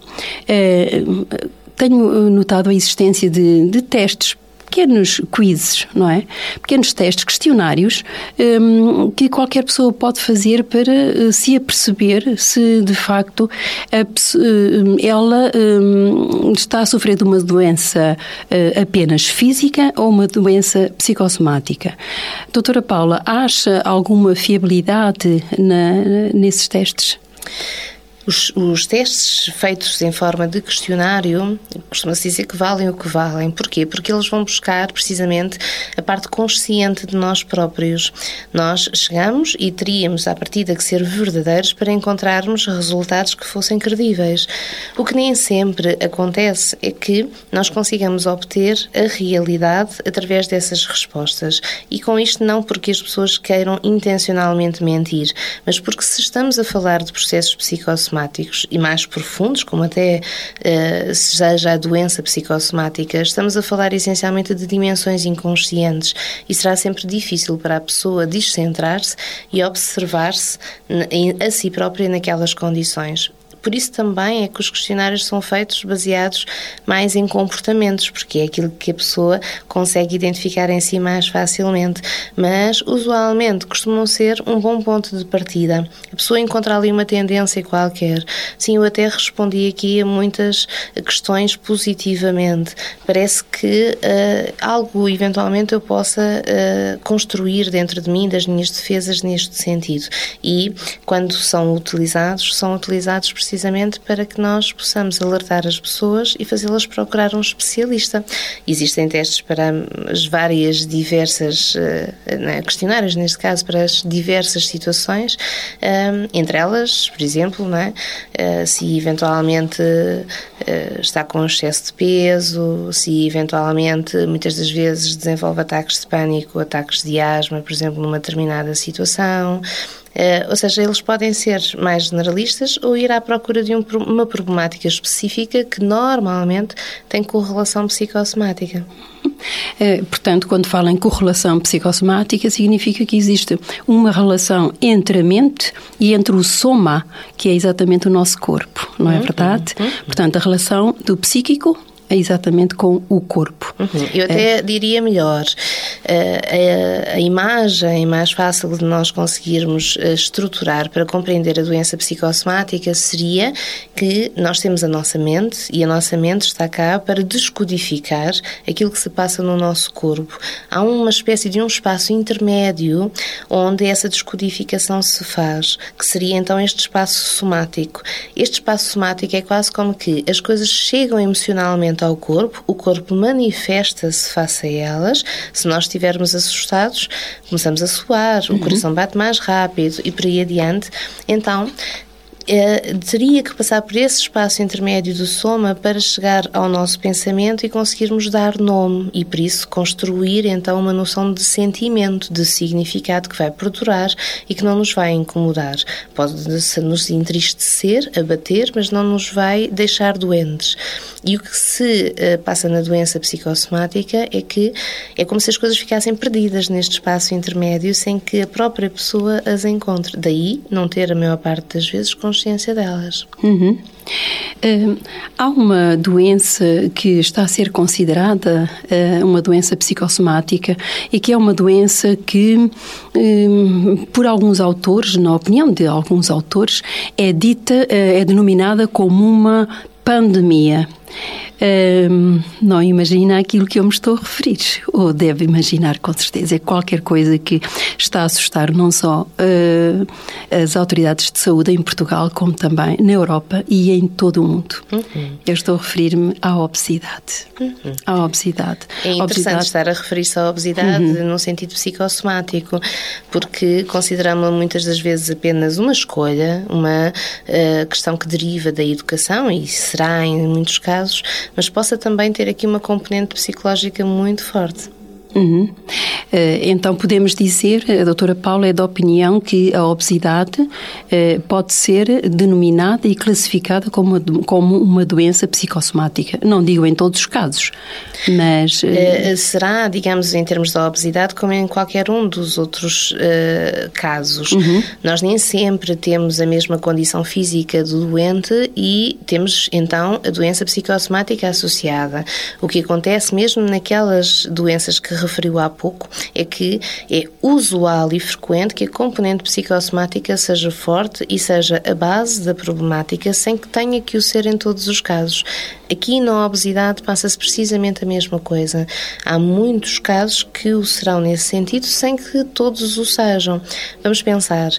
Uh, 0.49 1.27
tenho 1.75 2.29
notado 2.29 2.69
a 2.69 2.73
existência 2.73 3.29
de, 3.29 3.69
de 3.69 3.81
testes 3.81 4.35
pequenos 4.69 5.21
quizzes, 5.31 5.87
não 5.95 6.09
é? 6.09 6.23
Pequenos 6.61 6.93
testes, 6.93 7.23
questionários 7.23 8.03
um, 8.37 9.09
que 9.11 9.29
qualquer 9.29 9.63
pessoa 9.63 9.91
pode 9.93 10.19
fazer 10.19 10.63
para 10.63 10.91
uh, 10.91 11.31
se 11.31 11.55
aperceber 11.55 12.37
se 12.37 12.81
de 12.81 12.93
facto 12.93 13.49
a, 13.91 14.01
uh, 14.01 14.97
ela 15.01 15.51
um, 15.55 16.51
está 16.51 16.81
a 16.81 16.85
sofrer 16.85 17.15
de 17.15 17.23
uma 17.23 17.39
doença 17.39 18.17
uh, 18.51 18.81
apenas 18.81 19.25
física 19.25 19.93
ou 19.95 20.09
uma 20.09 20.27
doença 20.27 20.91
psicossomática. 20.97 21.97
Doutora 22.51 22.81
Paula, 22.81 23.21
acha 23.25 23.81
alguma 23.85 24.35
fiabilidade 24.35 25.43
na, 25.57 26.29
nesses 26.33 26.67
testes? 26.67 27.17
Os, 28.27 28.51
os, 28.57 28.85
testes 28.85 29.53
feitos 29.55 30.01
em 30.01 30.11
forma 30.11 30.45
de 30.49 30.59
questionário 30.59 31.57
costuma-se 31.89 32.27
dizer 32.27 32.45
que 32.45 32.57
valem 32.57 32.89
o 32.89 32.93
que 32.93 33.07
valem. 33.07 33.49
Porquê? 33.49 33.85
Porque 33.85 34.11
eles 34.11 34.27
vão 34.27 34.43
buscar 34.43 34.91
precisamente 34.91 35.57
a 35.95 36.01
parte 36.01 36.27
consciente 36.27 37.07
de 37.07 37.15
nós 37.15 37.41
próprios. 37.41 38.11
Nós 38.51 38.89
chegamos 38.93 39.55
e 39.57 39.71
teríamos, 39.71 40.27
à 40.27 40.35
partida, 40.35 40.75
que 40.75 40.83
ser 40.83 41.05
verdadeiros 41.05 41.71
para 41.71 41.89
encontrarmos 41.89 42.65
resultados 42.65 43.33
que 43.33 43.45
fossem 43.45 43.79
credíveis. 43.79 44.45
O 44.97 45.05
que 45.05 45.15
nem 45.15 45.33
sempre 45.33 45.97
acontece 46.03 46.77
é 46.81 46.91
que 46.91 47.29
nós 47.49 47.69
consigamos 47.69 48.25
obter 48.25 48.89
a 48.93 49.07
realidade 49.07 49.99
através 50.05 50.47
dessas 50.47 50.85
respostas. 50.85 51.61
E 51.89 52.01
com 52.01 52.19
isto, 52.19 52.43
não 52.43 52.61
porque 52.61 52.91
as 52.91 53.01
pessoas 53.01 53.37
queiram 53.37 53.79
intencionalmente 53.81 54.83
mentir, 54.83 55.31
mas 55.65 55.79
porque 55.79 56.03
se 56.03 56.19
estamos 56.19 56.59
a 56.59 56.63
falar 56.65 57.01
de 57.01 57.13
processos 57.13 57.55
psicossomáticos, 57.55 58.16
psicossomáticos 58.17 58.65
e 58.71 58.77
mais 58.77 59.05
profundos, 59.05 59.63
como 59.63 59.83
até 59.83 60.21
uh, 60.21 61.13
seja 61.13 61.73
a 61.73 61.77
doença 61.77 62.23
psicossomática, 62.23 63.21
estamos 63.21 63.55
a 63.55 63.61
falar 63.61 63.93
essencialmente 63.93 64.55
de 64.55 64.65
dimensões 64.65 65.25
inconscientes 65.25 66.13
e 66.49 66.53
será 66.53 66.75
sempre 66.75 67.05
difícil 67.05 67.57
para 67.57 67.77
a 67.77 67.81
pessoa 67.81 68.25
descentrar-se 68.25 69.15
e 69.53 69.63
observar-se 69.63 70.57
a 71.45 71.51
si 71.51 71.69
própria 71.69 72.09
naquelas 72.09 72.53
condições. 72.53 73.31
Por 73.67 73.75
isso 73.75 73.91
também 73.91 74.45
é 74.45 74.47
que 74.47 74.61
os 74.61 74.69
questionários 74.69 75.25
são 75.25 75.41
feitos 75.41 75.83
baseados 75.83 76.45
mais 76.85 77.17
em 77.17 77.27
comportamentos, 77.27 78.09
porque 78.09 78.39
é 78.39 78.43
aquilo 78.45 78.69
que 78.69 78.91
a 78.91 78.93
pessoa 78.93 79.41
consegue 79.67 80.15
identificar 80.15 80.69
em 80.69 80.79
si 80.79 80.97
mais 80.97 81.27
facilmente. 81.27 82.01
Mas, 82.33 82.81
usualmente, 82.83 83.67
costumam 83.67 84.07
ser 84.07 84.41
um 84.47 84.57
bom 84.61 84.81
ponto 84.81 85.17
de 85.17 85.25
partida. 85.25 85.85
A 86.13 86.15
pessoa 86.15 86.39
encontra 86.39 86.77
ali 86.77 86.89
uma 86.89 87.03
tendência 87.03 87.61
qualquer. 87.61 88.23
Sim, 88.57 88.77
eu 88.77 88.85
até 88.85 89.05
respondi 89.05 89.67
aqui 89.67 89.99
a 89.99 90.05
muitas 90.05 90.65
questões 91.05 91.57
positivamente. 91.57 92.73
Parece 93.05 93.43
que 93.43 93.97
uh, 93.97 94.53
algo, 94.61 95.09
eventualmente, 95.09 95.73
eu 95.73 95.81
possa 95.81 96.21
uh, 96.21 96.99
construir 96.99 97.69
dentro 97.69 97.99
de 97.99 98.09
mim, 98.09 98.29
das 98.29 98.47
minhas 98.47 98.69
defesas, 98.69 99.21
neste 99.23 99.57
sentido. 99.57 100.05
E, 100.41 100.73
quando 101.05 101.33
são 101.33 101.73
utilizados, 101.73 102.55
são 102.55 102.73
utilizados 102.73 103.33
precisamente 103.33 103.56
para 104.01 104.25
que 104.25 104.39
nós 104.39 104.71
possamos 104.71 105.21
alertar 105.21 105.65
as 105.65 105.79
pessoas 105.79 106.35
e 106.39 106.45
fazê-las 106.45 106.85
procurar 106.85 107.33
um 107.33 107.41
especialista. 107.41 108.23
Existem 108.65 109.07
testes 109.07 109.41
para 109.41 109.71
as 110.09 110.25
várias 110.25 110.85
diversas, 110.85 111.75
uh, 111.75 112.63
questionários 112.63 113.15
neste 113.15 113.37
caso, 113.37 113.65
para 113.65 113.83
as 113.83 114.03
diversas 114.03 114.67
situações, 114.67 115.37
um, 115.81 116.27
entre 116.33 116.57
elas, 116.57 117.09
por 117.09 117.21
exemplo, 117.21 117.67
é? 117.75 117.89
Uh, 117.89 118.67
se 118.67 118.97
eventualmente 118.97 119.81
está 120.99 121.23
com 121.23 121.45
excesso 121.45 121.85
de 121.85 121.93
peso, 121.93 122.91
se 122.91 123.27
eventualmente 123.27 124.17
muitas 124.25 124.55
das 124.55 124.69
vezes 124.69 125.15
desenvolve 125.15 125.61
ataques 125.61 126.01
de 126.01 126.07
pânico, 126.07 126.59
ataques 126.59 127.03
de 127.03 127.19
asma, 127.19 127.61
por 127.61 127.71
exemplo, 127.71 128.01
numa 128.01 128.19
determinada 128.19 128.73
situação. 128.75 129.61
Uh, 130.17 130.49
ou 130.49 130.55
seja, 130.55 130.81
eles 130.81 130.99
podem 130.99 131.31
ser 131.31 131.61
mais 131.77 132.05
generalistas 132.05 132.79
ou 132.81 132.97
ir 132.97 133.11
à 133.11 133.21
procura 133.21 133.63
de 133.63 133.75
um, 133.75 133.85
uma 134.07 134.25
problemática 134.25 134.87
específica 134.87 135.63
que 135.63 135.79
normalmente 135.79 136.73
tem 137.07 137.23
correlação 137.23 137.85
psicossomática. 137.85 138.83
Uh, 139.23 140.03
portanto, 140.09 140.47
quando 140.47 140.65
fala 140.65 140.89
em 140.89 140.97
correlação 140.97 141.59
psicossomática, 141.59 142.49
significa 142.49 143.05
que 143.05 143.15
existe 143.15 143.59
uma 143.87 144.09
relação 144.09 144.73
entre 144.81 145.19
a 145.19 145.23
mente 145.23 145.71
e 145.99 146.15
entre 146.15 146.35
o 146.35 146.43
soma, 146.43 147.05
que 147.37 147.47
é 147.49 147.53
exatamente 147.53 148.07
o 148.07 148.11
nosso 148.11 148.39
corpo, 148.39 148.91
não 148.97 149.11
é 149.11 149.17
uhum, 149.17 149.21
verdade? 149.21 149.75
Uhum. 149.79 149.91
Portanto, 150.07 150.35
a 150.37 150.39
relação 150.39 150.95
do 151.05 151.15
psíquico 151.15 151.77
exatamente 152.15 152.75
com 152.75 153.01
o 153.09 153.19
corpo. 153.19 153.73
Uhum. 153.77 154.09
Eu 154.13 154.25
até 154.25 154.59
é. 154.59 154.61
diria 154.61 155.01
melhor, 155.01 155.43
eh, 156.05 157.09
a, 157.11 157.15
a, 157.15 157.19
imagem 157.19 158.05
mais 158.05 158.31
fácil 158.31 158.77
de 158.77 158.85
nós 158.85 159.11
conseguirmos 159.11 159.97
eh, 159.99 160.13
estruturar 160.13 160.89
para 160.89 161.05
compreender 161.05 161.59
a 161.59 161.63
doença 161.63 161.97
psicossomática 161.97 162.93
seria 162.93 163.53
que 163.95 164.31
nós 164.35 164.59
temos 164.59 164.83
a 164.83 164.87
nossa 164.87 165.17
mente 165.17 165.67
e 165.71 165.83
a 165.83 165.87
nossa 165.87 166.15
mente 166.15 166.43
está 166.43 166.69
cá 166.69 166.97
para 166.97 167.21
descodificar 167.23 168.31
aquilo 168.67 168.91
que 168.91 168.99
se 168.99 169.09
passa 169.09 169.43
no 169.43 169.57
nosso 169.57 169.91
corpo. 169.91 170.37
Há 170.71 170.81
uma 170.81 171.09
espécie 171.09 171.49
de 171.49 171.61
um 171.61 171.67
espaço 171.67 172.13
intermédio 172.13 173.11
onde 173.49 173.85
essa 173.85 174.07
descodificação 174.07 175.01
se 175.01 175.23
faz, 175.23 175.77
que 175.97 176.05
seria 176.05 176.37
então 176.37 176.59
este 176.59 176.79
espaço 176.79 177.35
somático. 177.35 178.01
Este 178.35 178.55
espaço 178.55 178.91
somático 178.91 179.35
é 179.35 179.41
quase 179.41 179.71
como 179.71 179.93
que 179.93 180.23
as 180.29 180.39
coisas 180.39 180.69
chegam 180.69 181.19
emocionalmente 181.19 181.96
ao 182.03 182.15
corpo, 182.15 182.63
o 182.67 182.73
corpo 182.73 183.15
manifesta-se 183.15 184.31
face 184.31 184.67
a 184.67 184.71
elas. 184.71 185.23
Se 185.53 185.67
nós 185.67 185.85
estivermos 185.85 186.35
assustados, 186.35 187.07
começamos 187.49 187.81
a 187.81 187.87
suar, 187.87 188.43
uhum. 188.49 188.57
o 188.57 188.59
coração 188.59 188.93
bate 188.93 189.17
mais 189.17 189.39
rápido 189.39 190.01
e 190.03 190.11
por 190.11 190.25
aí 190.25 190.41
adiante. 190.41 190.89
Então, 191.27 191.71
é, 192.47 192.93
teria 192.93 193.43
que 193.43 193.53
passar 193.53 193.81
por 193.81 193.95
esse 193.95 194.21
espaço 194.21 194.61
intermédio 194.63 195.13
do 195.13 195.25
soma 195.25 195.75
para 195.75 195.99
chegar 195.99 196.49
ao 196.53 196.69
nosso 196.69 196.99
pensamento 196.99 197.65
e 197.65 197.69
conseguirmos 197.69 198.29
dar 198.29 198.57
nome 198.57 199.09
e, 199.13 199.25
por 199.25 199.39
isso, 199.39 199.67
construir 199.67 200.45
então 200.45 200.79
uma 200.79 200.93
noção 200.93 201.33
de 201.33 201.43
sentimento, 201.43 202.31
de 202.31 202.45
significado 202.45 203.27
que 203.27 203.37
vai 203.37 203.51
perdurar 203.51 204.09
e 204.47 204.55
que 204.55 204.63
não 204.63 204.77
nos 204.77 204.93
vai 204.93 205.11
incomodar. 205.11 205.75
Pode 206.15 206.33
nos 206.81 207.09
entristecer, 207.09 208.09
abater, 208.17 208.71
mas 208.73 208.91
não 208.91 209.03
nos 209.03 209.29
vai 209.29 209.67
deixar 209.67 210.17
doentes. 210.17 210.75
E 211.23 211.35
o 211.35 211.39
que 211.39 211.55
se 211.55 212.13
uh, 212.13 212.41
passa 212.43 212.69
na 212.69 212.81
doença 212.81 213.19
psicossomática 213.19 214.27
é 214.31 214.41
que 214.41 214.73
é 215.17 215.25
como 215.25 215.41
se 215.41 215.49
as 215.49 215.57
coisas 215.57 215.77
ficassem 215.77 216.15
perdidas 216.15 216.69
neste 216.69 216.93
espaço 216.93 217.33
intermédio 217.33 217.93
sem 217.93 218.19
que 218.19 218.41
a 218.41 218.47
própria 218.47 218.89
pessoa 218.89 219.41
as 219.45 219.65
encontre. 219.65 220.15
Daí 220.17 220.61
não 220.69 220.87
ter, 220.87 221.11
a 221.11 221.15
maior 221.15 221.37
parte 221.37 221.75
das 221.75 221.89
vezes, 221.89 222.13
delas. 222.75 223.27
Uhum. 223.43 223.77
Uh, 224.57 224.97
há 225.37 225.47
uma 225.49 225.97
doença 225.97 226.89
que 226.95 227.19
está 227.19 227.43
a 227.43 227.47
ser 227.47 227.71
considerada 227.71 228.69
uh, 228.85 229.25
uma 229.25 229.41
doença 229.41 229.75
psicossomática 229.75 230.75
e 231.11 231.19
que 231.19 231.33
é 231.33 231.37
uma 231.37 231.53
doença 231.53 232.15
que, 232.15 232.55
uh, 232.55 234.07
por 234.13 234.25
alguns 234.25 234.59
autores, 234.59 235.15
na 235.17 235.35
opinião 235.35 235.71
de 235.71 235.85
alguns 235.85 236.31
autores, 236.31 236.81
é 237.17 237.31
dita, 237.33 237.85
é 237.89 238.23
denominada 238.23 238.87
como 238.87 239.27
uma 239.27 239.67
pandemia. 240.03 240.87
Um, 242.09 242.41
não 242.61 242.81
imagina 242.81 243.39
aquilo 243.39 243.65
que 243.65 243.79
eu 243.79 243.83
me 243.83 243.89
estou 243.89 244.15
a 244.15 244.19
referir, 244.19 244.59
ou 244.93 245.13
deve 245.13 245.45
imaginar 245.45 245.99
com 245.99 246.13
certeza. 246.13 246.55
É 246.55 246.59
qualquer 246.59 247.01
coisa 247.01 247.37
que 247.37 247.61
está 247.97 248.21
a 248.21 248.25
assustar 248.25 248.71
não 248.71 248.91
só 248.91 249.21
uh, 249.21 250.07
as 250.51 250.75
autoridades 250.75 251.31
de 251.31 251.39
saúde 251.39 251.71
em 251.71 251.81
Portugal, 251.81 252.29
como 252.33 252.53
também 252.53 252.97
na 252.99 253.13
Europa 253.13 253.63
e 253.67 253.91
em 253.91 254.07
todo 254.07 254.43
o 254.43 254.47
mundo. 254.47 254.75
Uhum. 254.91 255.37
Eu 255.45 255.53
estou 255.53 255.75
a 255.75 255.77
referir-me 255.77 256.35
à 256.41 256.57
obesidade. 256.57 257.47
Uhum. 257.59 257.93
À 258.05 258.23
obesidade. 258.23 258.81
É 259.03 259.13
interessante 259.13 259.23
obesidade... 259.23 259.65
estar 259.65 259.89
a 259.89 259.93
referir-se 259.93 260.39
à 260.39 260.49
obesidade 260.49 261.03
uhum. 261.03 261.27
no 261.27 261.39
sentido 261.39 261.73
psicossomático, 261.73 262.79
porque 263.31 263.83
consideramos 263.85 264.51
muitas 264.51 264.85
das 264.85 264.99
vezes 264.99 265.29
apenas 265.29 265.77
uma 265.77 265.91
escolha, 265.91 266.65
uma 266.69 267.11
uh, 267.11 267.85
questão 267.87 268.15
que 268.15 268.27
deriva 268.27 268.71
da 268.71 268.83
educação, 268.83 269.49
e 269.49 269.65
será 269.67 270.25
em 270.25 270.47
muitos 270.47 270.77
casos, 270.77 271.23
mas 271.55 271.69
possa 271.69 271.97
também 271.97 272.31
ter 272.31 272.49
aqui 272.49 272.65
uma 272.65 272.79
componente 272.79 273.35
psicológica 273.35 274.05
muito 274.05 274.43
forte. 274.43 274.96
Uhum. 275.37 275.69
Eh, 276.31 276.69
então 276.69 276.95
podemos 276.95 277.35
dizer, 277.35 277.85
a 277.89 278.03
doutora 278.03 278.33
Paula 278.33 278.67
é 278.67 278.73
da 278.73 278.83
opinião 278.83 279.39
que 279.39 279.73
a 279.73 279.85
obesidade 279.85 280.67
eh, 281.11 281.39
pode 281.47 281.73
ser 281.73 282.27
denominada 282.29 283.07
e 283.07 283.15
classificada 283.15 283.89
como, 283.89 284.43
como 284.43 284.77
uma 284.77 285.05
doença 285.05 285.47
psicossomática. 285.47 286.39
Não 286.43 286.63
digo 286.63 286.85
em 286.85 286.95
todos 286.95 287.19
os 287.19 287.25
casos, 287.27 287.71
mas... 288.27 288.83
Eh, 288.83 289.35
será, 289.35 289.87
digamos, 289.87 290.33
em 290.33 290.43
termos 290.43 290.71
da 290.71 290.87
obesidade, 290.87 291.35
como 291.35 291.53
em 291.53 291.67
qualquer 291.67 292.09
um 292.09 292.27
dos 292.27 292.57
outros 292.57 293.11
uh, 293.11 293.89
casos. 293.93 294.51
Uhum. 294.51 294.83
Nós 295.03 295.21
nem 295.21 295.37
sempre 295.37 295.95
temos 295.95 296.41
a 296.41 296.45
mesma 296.45 296.77
condição 296.77 297.23
física 297.23 297.83
do 297.83 298.05
doente 298.05 298.71
e 298.75 299.19
temos, 299.25 299.69
então, 299.71 300.19
a 300.25 300.29
doença 300.29 300.65
psicossomática 300.65 301.47
associada. 301.47 302.25
O 302.59 302.67
que 302.67 302.79
acontece 302.79 303.33
mesmo 303.35 303.61
naquelas 303.63 304.45
doenças 304.49 304.99
que 304.99 305.13
referiu 305.27 305.59
há 305.59 305.69
pouco, 305.69 306.09
é 306.33 306.43
que 306.43 306.79
é 307.11 307.23
usual 307.41 308.11
e 308.13 308.19
frequente 308.19 308.73
que 308.73 308.85
a 308.85 308.89
componente 308.89 309.43
psicossomática 309.43 310.35
seja 310.37 310.71
forte 310.71 311.25
e 311.29 311.37
seja 311.37 311.81
a 311.85 311.93
base 311.93 312.41
da 312.41 312.55
problemática, 312.55 313.31
sem 313.33 313.57
que 313.57 313.67
tenha 313.67 314.01
que 314.01 314.17
o 314.17 314.21
ser 314.21 314.45
em 314.45 314.57
todos 314.57 314.87
os 314.87 315.01
casos. 315.01 315.43
Aqui 315.91 316.19
na 316.19 316.45
obesidade 316.45 317.01
passa-se 317.03 317.37
precisamente 317.37 318.03
a 318.03 318.07
mesma 318.07 318.39
coisa. 318.39 318.87
Há 319.23 319.37
muitos 319.37 319.99
casos 319.99 320.43
que 320.43 320.73
o 320.73 320.85
serão 320.85 321.21
nesse 321.21 321.43
sentido, 321.43 321.85
sem 321.85 322.15
que 322.15 322.43
todos 322.43 322.97
o 322.97 323.05
sejam. 323.05 323.61
Vamos 324.03 324.21
pensar, 324.21 324.71